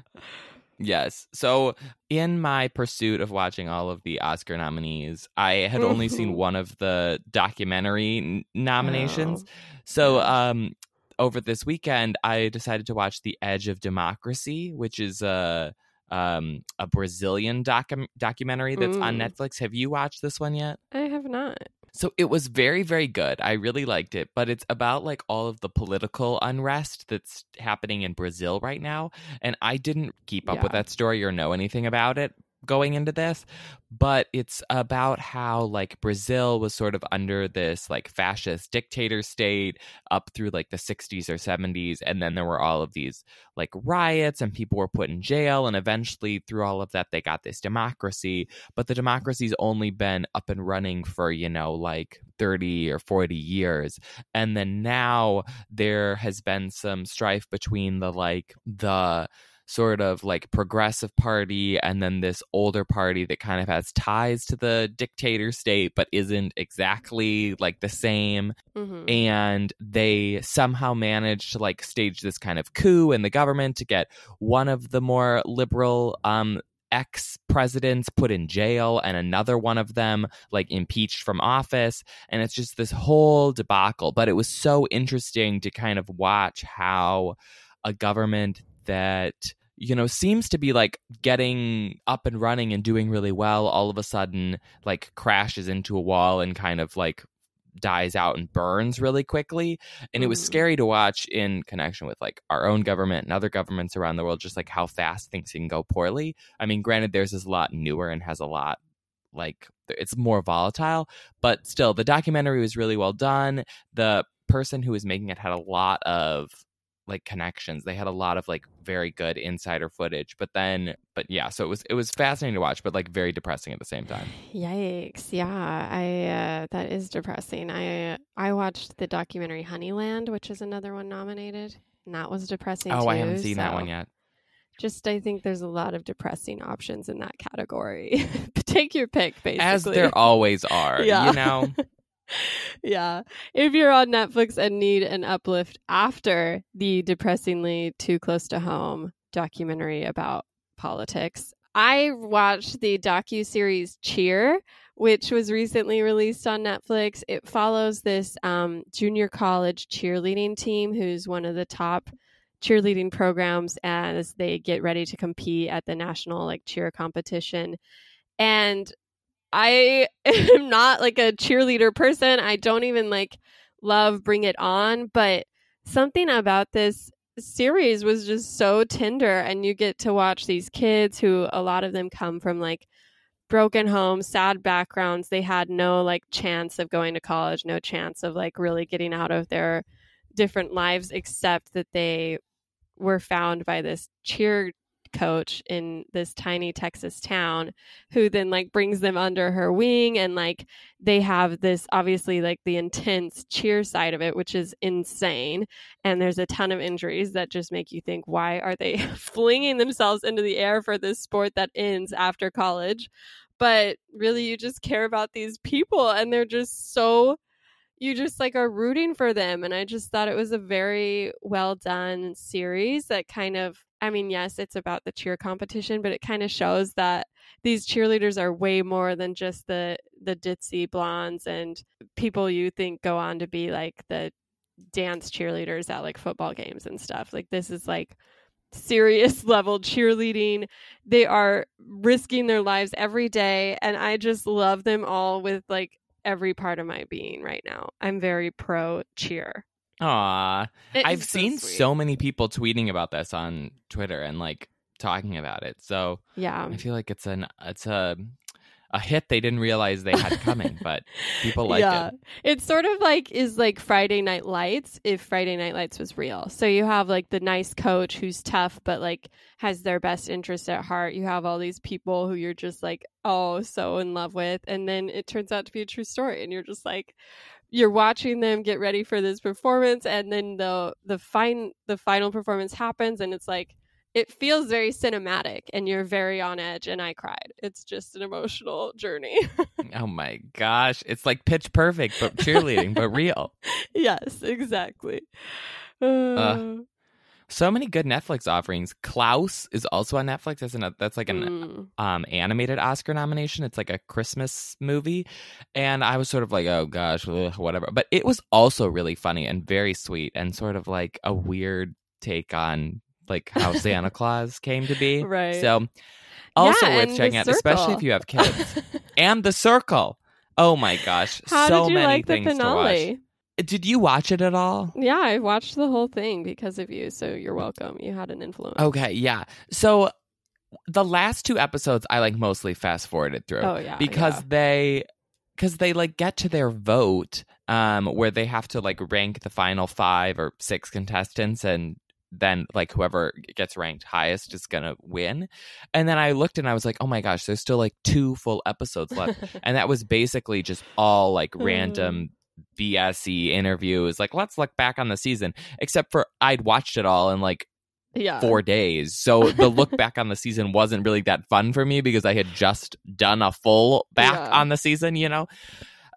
Yes. 0.81 1.29
So, 1.33 1.77
in 2.11 2.41
my 2.41 2.67
pursuit 2.67 3.21
of 3.21 3.31
watching 3.31 3.69
all 3.69 3.89
of 3.91 4.03
the 4.03 4.21
Oscar 4.21 4.57
nominees, 4.57 5.29
I 5.37 5.53
had 5.71 5.83
only 5.83 6.09
seen 6.09 6.31
Mhm. 6.33 6.35
one 6.35 6.57
of 6.57 6.77
the 6.79 7.21
documentary 7.31 8.19
n- 8.19 8.45
nominations. 8.53 9.45
Oh. 9.47 9.51
So, 9.85 10.21
um, 10.23 10.75
over 11.23 11.41
this 11.41 11.65
weekend, 11.65 12.17
I 12.25 12.49
decided 12.49 12.87
to 12.87 12.95
watch 12.95 13.23
The 13.23 13.39
Edge 13.41 13.69
of 13.69 13.79
Democracy, 13.81 14.73
which 14.73 14.99
is 14.99 15.23
a 15.23 15.73
um, 16.11 16.63
a 16.79 16.87
Brazilian 16.87 17.65
docu- 17.65 18.07
documentary 18.19 18.75
that's 18.77 18.99
on 18.99 19.17
Mm. 19.17 19.31
Netflix. 19.31 19.61
Have 19.61 19.73
you 19.73 19.89
watched 19.89 20.21
this 20.21 20.39
one 20.39 20.55
yet? 20.55 20.79
I 20.93 20.99
have 20.99 21.25
not. 21.25 21.57
So 21.95 22.13
it 22.19 22.27
was 22.27 22.49
very, 22.49 22.83
very 22.83 23.07
good. 23.07 23.41
I 23.41 23.53
really 23.53 23.87
liked 23.87 24.15
it, 24.15 24.29
but 24.35 24.51
it's 24.51 24.65
about 24.69 25.05
like 25.05 25.23
all 25.29 25.47
of 25.47 25.61
the 25.61 25.71
political 25.71 26.39
unrest 26.43 27.07
that's 27.09 27.45
happening 27.59 28.03
in 28.03 28.13
Brazil 28.13 28.61
right 28.61 28.81
now. 28.81 29.11
And 29.41 29.57
I 29.63 29.79
didn't 29.79 30.15
keep 30.27 30.51
up 30.51 30.63
with 30.63 30.73
that 30.73 30.91
story 30.91 31.25
or 31.25 31.33
know 31.33 31.53
anything 31.53 31.87
about 31.87 32.19
it 32.19 32.35
going 32.67 32.95
into 32.95 33.13
this, 33.13 33.45
but 33.91 34.29
it's 34.33 34.63
about 34.71 35.19
how 35.19 35.63
like 35.63 36.01
Brazil 36.01 36.61
was 36.61 36.75
sort 36.75 36.95
of 36.95 37.05
under 37.13 37.49
this 37.49 37.91
like 37.91 38.09
fascist 38.09 38.71
dictator 38.71 39.23
state 39.23 39.79
up 40.11 40.31
through 40.35 40.51
like 40.51 40.71
the 40.71 40.77
60s 40.77 41.29
or 41.29 41.35
70s. 41.35 41.99
And 42.05 42.23
then 42.23 42.35
there 42.35 42.45
were 42.45 42.61
all 42.61 42.83
of 42.83 42.93
these 42.93 43.25
like 43.57 43.71
riots 43.75 44.41
and 44.41 44.53
people 44.53 44.79
were 44.79 44.89
put 44.89 45.11
in 45.11 45.21
jail. 45.23 45.67
And 45.67 45.77
eventually, 45.77 46.43
through 46.47 46.65
all 46.65 46.81
of 46.81 46.93
that, 46.93 47.09
they 47.11 47.21
got 47.21 47.43
this 47.43 47.61
democracy 47.61 48.49
but 48.75 48.87
the 48.87 48.95
democracy's 48.95 49.55
only 49.59 49.91
been 49.91 50.27
up 50.35 50.49
and 50.49 50.67
running 50.67 51.05
for 51.05 51.31
you 51.31 51.49
know 51.49 51.73
like 51.75 52.21
30 52.39 52.91
or 52.91 52.99
40 52.99 53.35
years 53.35 53.99
and 54.35 54.57
then 54.57 54.83
now 54.83 55.45
there 55.71 56.17
has 56.17 56.41
been 56.41 56.71
some 56.71 57.05
strife 57.05 57.49
between 57.51 58.01
the 58.01 58.13
like 58.13 58.55
the 58.67 59.29
sort 59.67 60.01
of 60.01 60.25
like 60.25 60.51
progressive 60.51 61.15
party 61.17 61.79
and 61.79 62.03
then 62.03 62.21
this 62.21 62.43
older 62.53 62.85
party 62.85 63.25
that 63.25 63.41
kind 63.41 63.61
of 63.61 63.69
has 63.69 63.93
ties 63.93 64.45
to 64.45 64.57
the 64.57 64.93
dictator 64.97 65.53
state 65.53 65.93
but 65.95 66.09
isn't 66.13 66.53
exactly 66.57 67.55
like 67.59 67.81
the 67.81 67.89
same 67.89 68.53
hmm 68.77 69.03
and 69.09 69.73
they 69.81 70.41
somehow 70.43 70.95
managed 70.95 71.53
to 71.53 71.59
like 71.59 71.83
stage 71.83 72.21
this 72.21 72.39
kind 72.39 72.59
of 72.59 72.73
coup 72.73 73.11
in 73.11 73.23
the 73.23 73.31
government 73.31 73.77
to 73.77 73.85
get 73.85 74.07
one 74.39 74.69
of 74.69 74.91
the 74.91 75.01
more 75.01 75.43
liberal 75.45 76.19
um 76.25 76.61
ex 76.93 77.39
presidents 77.49 78.09
put 78.11 78.31
in 78.31 78.47
jail 78.47 79.01
and 79.03 79.17
another 79.17 79.59
one 79.59 79.79
of 79.79 79.95
them 79.95 80.29
like 80.53 80.71
impeached 80.71 81.23
from 81.23 81.41
office. 81.41 82.05
And 82.29 82.43
it's 82.43 82.55
just 82.55 82.77
this 82.77 82.93
whole 82.93 83.53
debacle. 83.53 84.13
But 84.13 84.29
it 84.29 84.35
was 84.35 84.47
so 84.47 84.87
interesting 84.91 85.61
to 85.63 85.71
kind 85.71 85.99
of 85.99 86.09
watch 86.09 86.63
how 86.63 87.35
a 87.83 87.93
government 87.93 88.63
that 88.87 89.35
you 89.77 89.95
know 89.95 90.07
seems 90.07 90.49
to 90.51 90.59
be 90.59 90.73
like 90.73 90.99
getting 91.23 91.99
up 92.07 92.27
and 92.27 92.41
running 92.41 92.73
and 92.73 92.85
doing 92.85 93.11
really 93.11 93.33
well 93.33 93.67
all 93.67 93.91
of 93.91 93.99
a 93.99 94.03
sudden 94.03 94.59
like 94.85 95.11
crashes 95.15 95.67
into 95.69 95.97
a 95.97 96.01
wall 96.01 96.41
and 96.41 96.55
kind 96.55 96.81
of 96.81 96.97
like 96.97 97.25
dies 97.81 98.15
out 98.15 98.37
and 98.37 98.53
burns 98.53 99.01
really 99.01 99.25
quickly. 99.25 99.79
And 100.13 100.23
it 100.23 100.27
was 100.27 100.41
Mhm. 100.41 100.45
scary 100.45 100.77
to 100.77 100.85
watch 100.85 101.25
in 101.29 101.63
connection 101.63 102.07
with 102.07 102.19
like 102.21 102.43
our 102.51 102.67
own 102.67 102.83
government 102.83 103.25
and 103.25 103.33
other 103.33 103.49
governments 103.49 103.97
around 103.97 104.17
the 104.17 104.25
world 104.25 104.41
just 104.41 104.59
like 104.59 104.69
how 104.69 104.87
fast 104.87 105.31
things 105.31 105.53
can 105.53 105.69
go 105.69 105.83
poorly. 105.83 106.37
I 106.61 106.67
mean 106.67 106.83
granted 106.83 107.13
theirs 107.13 107.33
is 107.33 107.47
a 107.47 107.51
lot 107.51 107.73
newer 107.73 108.11
and 108.11 108.23
has 108.23 108.41
a 108.41 108.47
lot 108.47 108.79
like 109.33 109.67
it's 109.89 110.17
more 110.17 110.43
volatile 110.43 111.09
but 111.41 111.67
still 111.67 111.95
the 111.95 112.05
documentary 112.05 112.61
was 112.61 112.77
really 112.77 112.97
well 112.97 113.15
done. 113.15 113.65
The 113.95 114.25
person 114.49 114.83
who 114.83 114.93
was 114.93 115.07
making 115.07 115.31
it 115.31 115.39
had 115.39 115.53
a 115.53 115.57
lot 115.59 116.03
of 116.03 116.51
like 117.09 117.25
connections 117.25 117.83
they 117.85 117.95
had 117.95 118.07
a 118.07 118.11
lot 118.13 118.37
of 118.37 118.47
like 118.47 118.65
very 118.85 119.11
good 119.11 119.37
insider 119.37 119.89
footage 119.89 120.37
but 120.39 120.49
then 120.55 120.95
but 121.15 121.27
yeah 121.29 121.49
so 121.49 121.65
it 121.65 121.69
was 121.69 121.83
it 121.91 121.95
was 121.95 122.11
fascinating 122.13 122.55
to 122.55 122.61
watch 122.61 122.83
but 122.83 122.95
like 122.95 123.11
very 123.11 123.33
depressing 123.33 123.73
at 123.73 123.79
the 123.79 123.85
same 123.85 124.05
time 124.07 124.27
Yikes! 124.55 125.29
Yeah, 125.33 125.89
I 125.91 126.63
uh, 126.63 126.67
that 126.71 126.93
is 126.93 127.09
depressing. 127.09 127.71
I 127.71 128.19
I 128.37 128.53
watched 128.53 128.97
the 128.99 129.07
documentary 129.07 129.65
Honeyland, 129.65 130.29
which 130.29 130.51
is 130.51 130.61
another 130.63 130.95
one 130.95 131.09
nominated, 131.09 131.75
and 132.07 132.15
that 132.15 132.31
was 132.31 132.47
depressing. 132.47 132.93
oh 132.93 133.09
i 133.09 133.17
haven't 133.17 133.39
seen 133.39 133.57
that 133.57 133.75
one 133.75 133.89
yet 133.89 134.07
Just 134.81 135.07
I 135.09 135.21
think 135.21 135.43
there's 135.43 135.63
a 135.63 135.69
lot 135.69 135.95
of 135.95 136.05
depressing 136.05 136.63
options 136.63 137.09
in 137.09 137.19
that 137.19 137.37
category. 137.39 138.27
Take 138.65 138.95
your 138.95 139.07
pick, 139.09 139.35
basically. 139.43 139.59
as 139.61 139.83
there 139.85 140.17
always 140.17 140.65
are 140.83 141.03
Yeah. 141.03 141.27
you 141.27 141.33
know 141.35 141.73
yeah. 142.83 143.23
If 143.55 143.73
you're 143.73 143.91
on 143.91 144.09
Netflix 144.09 144.59
and 144.59 144.79
need 144.79 145.03
an 145.03 145.25
uplift 145.25 145.79
after 145.89 146.63
the 146.75 147.03
depressingly 147.03 147.95
too 147.99 148.19
close 148.19 148.49
to 148.49 148.61
home 148.61 149.13
documentary 149.33 150.05
about 150.05 150.45
politics, 150.77 151.53
I 151.75 152.11
watched 152.13 152.81
the 152.81 152.99
docu 152.99 153.47
series 153.47 153.97
Cheer, 154.03 154.61
which 154.95 155.31
was 155.31 155.51
recently 155.51 156.03
released 156.03 156.47
on 156.47 156.63
Netflix. 156.63 157.23
It 157.29 157.49
follows 157.49 158.03
this 158.03 158.37
um, 158.43 158.83
junior 158.93 159.29
college 159.29 159.89
cheerleading 159.89 160.57
team 160.57 160.95
who's 160.95 161.27
one 161.27 161.45
of 161.45 161.55
the 161.55 161.65
top 161.65 162.11
cheerleading 162.63 163.11
programs 163.11 163.79
as 163.83 164.35
they 164.35 164.59
get 164.59 164.83
ready 164.83 165.05
to 165.05 165.17
compete 165.17 165.69
at 165.69 165.85
the 165.85 165.95
national 165.95 166.47
like 166.47 166.63
cheer 166.65 166.91
competition. 166.91 167.77
And 168.39 168.93
I 169.53 170.09
am 170.25 170.69
not 170.69 171.01
like 171.01 171.19
a 171.19 171.33
cheerleader 171.33 171.95
person. 171.95 172.41
I 172.41 172.57
don't 172.57 172.85
even 172.85 173.11
like 173.11 173.39
love 173.83 174.25
Bring 174.25 174.45
It 174.45 174.59
On, 174.59 175.07
but 175.07 175.47
something 175.85 176.29
about 176.29 176.73
this 176.73 177.11
series 177.39 178.05
was 178.05 178.27
just 178.27 178.57
so 178.57 178.85
tender 178.85 179.41
and 179.41 179.65
you 179.65 179.75
get 179.75 179.99
to 179.99 180.13
watch 180.13 180.47
these 180.47 180.69
kids 180.69 181.19
who 181.19 181.49
a 181.53 181.63
lot 181.63 181.83
of 181.85 181.93
them 181.93 182.11
come 182.11 182.41
from 182.41 182.61
like 182.61 182.87
broken 183.49 183.87
homes, 183.87 184.27
sad 184.27 184.63
backgrounds. 184.63 185.29
They 185.29 185.43
had 185.43 185.69
no 185.69 186.03
like 186.03 186.25
chance 186.31 186.79
of 186.79 186.91
going 186.91 187.15
to 187.15 187.21
college, 187.21 187.65
no 187.65 187.79
chance 187.79 188.23
of 188.23 188.35
like 188.35 188.59
really 188.59 188.87
getting 188.87 189.13
out 189.13 189.31
of 189.31 189.49
their 189.49 189.83
different 190.35 190.73
lives 190.73 191.11
except 191.11 191.73
that 191.75 191.87
they 191.93 192.39
were 192.99 193.21
found 193.21 193.65
by 193.65 193.83
this 193.83 194.09
cheer 194.23 194.73
coach 195.13 195.63
in 195.69 196.05
this 196.13 196.35
tiny 196.35 196.73
Texas 196.73 197.21
town 197.21 197.73
who 198.13 198.29
then 198.29 198.51
like 198.51 198.73
brings 198.73 199.01
them 199.01 199.17
under 199.17 199.51
her 199.51 199.73
wing 199.73 200.19
and 200.19 200.35
like 200.35 200.67
they 201.01 201.21
have 201.21 201.61
this 201.61 201.87
obviously 201.93 202.41
like 202.41 202.61
the 202.65 202.77
intense 202.77 203.45
cheer 203.51 203.85
side 203.85 204.15
of 204.15 204.23
it 204.23 204.37
which 204.37 204.55
is 204.55 204.75
insane. 204.83 205.67
And 206.05 206.21
there's 206.21 206.39
a 206.39 206.47
ton 206.47 206.73
of 206.73 206.81
injuries 206.81 207.33
that 207.33 207.51
just 207.51 207.73
make 207.73 207.93
you 207.93 208.01
think 208.01 208.27
why 208.27 208.59
are 208.61 208.77
they 208.77 208.99
flinging 209.17 209.79
themselves 209.79 210.25
into 210.25 210.43
the 210.43 210.59
air 210.59 210.83
for 210.83 210.99
this 210.99 211.19
sport 211.19 211.55
that 211.57 211.71
ends 211.75 212.13
after 212.13 212.51
college? 212.51 213.09
But 213.59 213.97
really 214.13 214.45
you 214.45 214.57
just 214.57 214.83
care 214.83 215.05
about 215.05 215.33
these 215.33 215.59
people 215.59 216.11
and 216.11 216.33
they're 216.33 216.45
just 216.45 216.93
so 216.93 217.37
you 218.03 218.17
just 218.17 218.41
like 218.41 218.57
are 218.57 218.69
rooting 218.69 219.15
for 219.15 219.33
them. 219.33 219.63
And 219.63 219.73
i 219.73 219.85
just 219.85 220.11
thought 220.11 220.27
it 220.27 220.35
was 220.37 220.51
a 220.51 220.59
very 220.59 221.33
well 221.41 221.77
done 221.77 222.35
series 222.35 223.07
that 223.07 223.29
kind 223.29 223.57
of 223.57 223.79
i 224.03 224.11
mean 224.11 224.29
yes 224.29 224.59
it's 224.59 224.77
about 224.77 225.03
the 225.05 225.13
cheer 225.13 225.37
competition 225.39 226.03
but 226.03 226.13
it 226.13 226.21
kind 226.21 226.43
of 226.43 226.51
shows 226.51 226.93
that 226.95 227.27
these 227.63 227.87
cheerleaders 227.87 228.41
are 228.41 228.53
way 228.53 228.83
more 228.83 229.17
than 229.17 229.35
just 229.35 229.67
the 229.67 229.97
the 230.23 230.37
ditzy 230.37 230.91
blondes 230.91 231.47
and 231.47 231.83
people 232.17 232.51
you 232.51 232.71
think 232.71 233.01
go 233.01 233.17
on 233.17 233.39
to 233.39 233.47
be 233.47 233.71
like 233.71 233.95
the 234.11 234.31
dance 234.93 235.31
cheerleaders 235.31 235.91
at 235.91 236.03
like 236.03 236.19
football 236.19 236.53
games 236.53 236.87
and 236.87 237.01
stuff. 237.01 237.33
Like 237.33 237.47
this 237.51 237.71
is 237.71 237.87
like 237.87 238.17
serious 238.73 239.45
level 239.47 239.81
cheerleading. 239.81 240.67
They 241.07 241.27
are 241.27 241.67
risking 241.79 242.47
their 242.47 242.63
lives 242.63 242.95
every 242.97 243.29
day 243.29 243.77
and 243.83 243.97
i 243.97 244.17
just 244.17 244.47
love 244.47 244.85
them 244.85 245.05
all 245.05 245.43
with 245.43 245.65
like 245.69 245.99
every 246.25 246.55
part 246.55 246.79
of 246.79 246.87
my 246.87 247.05
being 247.11 247.43
right 247.43 247.63
now. 247.65 247.89
I'm 248.01 248.21
very 248.21 248.51
pro 248.51 249.03
cheer 249.17 249.65
Aw. 250.03 250.67
I've 250.95 251.25
seen 251.25 251.59
sweet. 251.59 251.77
so 251.77 251.95
many 251.95 252.17
people 252.17 252.49
tweeting 252.49 252.91
about 252.91 253.11
this 253.11 253.33
on 253.33 253.71
Twitter 253.89 254.21
and 254.21 254.39
like 254.39 254.69
talking 254.99 255.37
about 255.37 255.63
it. 255.63 255.77
So 255.81 256.21
yeah 256.37 256.65
I 256.65 256.77
feel 256.77 256.95
like 256.95 257.11
it's 257.11 257.27
an 257.27 257.47
it's 257.61 257.87
a 257.87 258.17
a 258.95 259.01
hit 259.01 259.29
they 259.29 259.41
didn't 259.41 259.61
realize 259.61 260.05
they 260.05 260.13
had 260.13 260.39
coming, 260.41 260.79
but 260.83 261.03
people 261.43 261.67
like 261.67 261.81
yeah. 261.81 262.09
it. 262.09 262.15
It's 262.45 262.65
sort 262.65 262.85
of 262.85 263.01
like 263.01 263.33
is 263.33 263.57
like 263.57 263.81
Friday 263.81 264.21
Night 264.21 264.45
Lights 264.45 265.01
if 265.03 265.23
Friday 265.23 265.57
Night 265.57 265.75
Lights 265.75 265.99
was 265.99 266.19
real. 266.19 266.49
So 266.51 266.67
you 266.67 266.85
have 266.85 267.09
like 267.09 267.31
the 267.31 267.41
nice 267.41 267.73
coach 267.73 268.19
who's 268.19 268.43
tough 268.43 268.79
but 268.85 269.01
like 269.01 269.31
has 269.59 269.83
their 269.83 269.99
best 269.99 270.29
interest 270.29 270.69
at 270.69 270.85
heart. 270.85 271.15
You 271.15 271.25
have 271.25 271.47
all 271.47 271.59
these 271.59 271.81
people 271.81 272.29
who 272.29 272.35
you're 272.35 272.53
just 272.53 272.83
like 272.83 273.05
oh 273.25 273.63
so 273.63 273.99
in 273.99 274.13
love 274.13 274.35
with 274.35 274.61
and 274.69 274.87
then 274.87 275.09
it 275.09 275.27
turns 275.27 275.53
out 275.53 275.67
to 275.67 275.73
be 275.73 275.81
a 275.81 275.87
true 275.87 276.05
story 276.05 276.43
and 276.43 276.53
you're 276.53 276.63
just 276.63 276.85
like 276.85 277.15
you're 277.73 277.91
watching 277.91 278.41
them 278.41 278.63
get 278.63 278.79
ready 278.79 279.03
for 279.03 279.21
this 279.23 279.41
performance 279.41 280.05
and 280.05 280.31
then 280.31 280.59
the 280.59 280.95
the 281.07 281.19
fine 281.19 281.73
the 281.87 281.97
final 281.97 282.31
performance 282.31 282.75
happens 282.75 283.21
and 283.21 283.33
it's 283.33 283.49
like 283.49 283.75
it 284.15 284.31
feels 284.31 284.69
very 284.69 284.91
cinematic 284.91 285.63
and 285.73 285.89
you're 285.89 286.05
very 286.05 286.39
on 286.39 286.59
edge 286.59 286.87
and 286.87 287.01
I 287.01 287.15
cried. 287.15 287.55
It's 287.63 287.83
just 287.83 288.15
an 288.15 288.23
emotional 288.23 288.93
journey. 288.95 289.41
Oh 289.95 290.07
my 290.07 290.39
gosh. 290.55 291.03
It's 291.07 291.27
like 291.27 291.45
pitch 291.45 291.73
perfect, 291.73 292.15
but 292.21 292.37
cheerleading, 292.37 292.95
but 292.95 293.09
real. 293.09 293.53
yes, 293.95 294.41
exactly. 294.43 295.23
Uh, 296.01 296.59
So 297.53 297.71
many 297.71 297.87
good 297.87 298.07
Netflix 298.07 298.51
offerings. 298.51 298.95
Klaus 299.03 299.69
is 299.73 299.85
also 299.87 300.17
on 300.17 300.27
Netflix. 300.27 300.59
That's, 300.61 300.75
an, 300.75 300.95
that's 300.99 301.17
like 301.17 301.29
an 301.29 301.43
mm, 301.43 301.89
um, 301.99 302.25
animated 302.31 302.79
Oscar 302.79 303.13
nomination. 303.15 303.65
It's 303.65 303.77
like 303.79 303.91
a 303.91 303.99
Christmas 303.99 304.77
movie. 304.81 305.27
And 305.75 306.03
I 306.03 306.17
was 306.17 306.29
sort 306.29 306.43
of 306.43 306.51
like, 306.53 306.67
oh 306.67 306.87
gosh, 306.87 307.29
ugh, 307.29 307.57
whatever. 307.59 307.89
But 307.93 308.07
it 308.11 308.25
was 308.25 308.41
also 308.51 308.87
really 308.87 309.15
funny 309.15 309.47
and 309.47 309.67
very 309.67 309.95
sweet 309.95 310.33
and 310.35 310.55
sort 310.55 310.77
of 310.77 310.89
like 310.89 311.21
a 311.25 311.33
weird 311.35 311.95
take 312.21 312.55
on 312.55 313.01
like 313.29 313.51
how 313.51 313.73
Santa 313.75 314.11
Claus 314.11 314.59
came 314.59 314.87
to 314.87 314.95
be. 314.95 315.23
Right. 315.23 315.61
So 315.61 315.87
also 316.57 316.87
Yeah, 316.87 316.97
worth 316.97 317.17
checking 317.17 317.37
out, 317.37 317.49
especially 317.49 317.95
if 317.95 318.03
you 318.03 318.13
have 318.13 318.27
kids. 318.27 318.79
and 319.17 319.43
The 319.45 319.53
Circle. 319.53 320.19
Oh 320.59 320.77
my 320.77 320.97
gosh. 321.05 321.41
How 321.47 321.69
so 321.69 321.85
did 321.85 321.89
you 321.91 321.95
many 321.95 322.15
like 322.15 322.27
the 322.27 322.35
things 322.35 322.53
to 322.53 322.55
finale? 322.59 323.11
watch. 323.11 323.19
Did 323.57 323.85
you 323.85 323.99
watch 323.99 324.33
it 324.33 324.41
at 324.41 324.55
all? 324.55 324.93
Yeah, 324.97 325.21
I 325.23 325.39
watched 325.39 325.77
the 325.77 325.89
whole 325.89 326.09
thing 326.09 326.43
because 326.43 326.79
of 326.79 326.91
you, 326.91 327.11
so 327.11 327.27
you're 327.27 327.55
welcome. 327.55 327.99
You 328.01 328.15
had 328.15 328.31
an 328.31 328.43
influence. 328.43 328.81
Okay, 328.81 329.13
yeah. 329.13 329.45
So 329.71 330.11
the 330.87 331.05
last 331.05 331.45
two 331.45 331.59
episodes 331.59 332.07
I 332.09 332.21
like 332.21 332.35
mostly 332.35 332.75
fast 332.75 333.09
forwarded 333.09 333.47
through. 333.47 333.61
Oh, 333.61 333.79
yeah, 333.79 333.97
because 333.99 334.37
yeah. 334.37 334.45
they 334.49 335.05
because 335.57 335.77
they 335.77 335.93
like 335.93 336.17
get 336.17 336.39
to 336.39 336.49
their 336.49 336.71
vote 336.71 337.45
um 337.69 338.07
where 338.07 338.31
they 338.31 338.47
have 338.47 338.67
to 338.69 338.81
like 338.81 338.99
rank 339.13 339.41
the 339.41 339.51
final 339.51 339.87
five 339.87 340.39
or 340.39 340.53
six 340.59 340.91
contestants 340.91 341.65
and 341.65 341.97
then 342.33 342.67
like 342.75 342.91
whoever 342.93 343.33
gets 343.55 343.77
ranked 343.77 344.05
highest 344.05 344.55
is 344.55 344.67
gonna 344.67 344.95
win 345.03 345.49
and 345.95 346.09
then 346.09 346.19
i 346.19 346.33
looked 346.33 346.59
and 346.59 346.69
i 346.69 346.75
was 346.75 346.85
like 346.85 346.97
oh 347.01 347.07
my 347.07 347.21
gosh 347.21 347.45
there's 347.45 347.61
still 347.61 347.77
like 347.77 347.95
two 348.03 348.35
full 348.37 348.63
episodes 348.67 349.13
left 349.13 349.39
and 349.63 349.77
that 349.77 349.89
was 349.89 350.03
basically 350.03 350.63
just 350.63 350.83
all 350.97 351.33
like 351.33 351.55
random 351.55 352.31
bse 352.79 353.49
interviews 353.49 354.21
like 354.21 354.35
let's 354.35 354.59
look 354.59 354.77
back 354.77 354.99
on 354.99 355.09
the 355.09 355.17
season 355.17 355.55
except 355.79 356.13
for 356.13 356.27
i'd 356.41 356.63
watched 356.63 356.97
it 356.97 357.07
all 357.07 357.31
in 357.31 357.41
like 357.41 357.67
yeah. 358.15 358.41
four 358.41 358.63
days. 358.63 359.15
So 359.15 359.51
the 359.53 359.69
look 359.69 359.91
back 359.97 360.19
on 360.19 360.29
the 360.29 360.37
season 360.37 360.73
wasn't 360.73 361.05
really 361.05 361.23
that 361.23 361.47
fun 361.49 361.73
for 361.73 361.85
me 361.85 362.01
because 362.01 362.25
I 362.25 362.35
had 362.35 362.47
just 362.49 362.97
done 363.17 363.43
a 363.43 363.53
full 363.53 364.07
back 364.15 364.35
Yeah. 364.35 364.61
on 364.61 364.69
the 364.69 364.77
season, 364.77 365.17
you 365.17 365.29
know? 365.29 365.47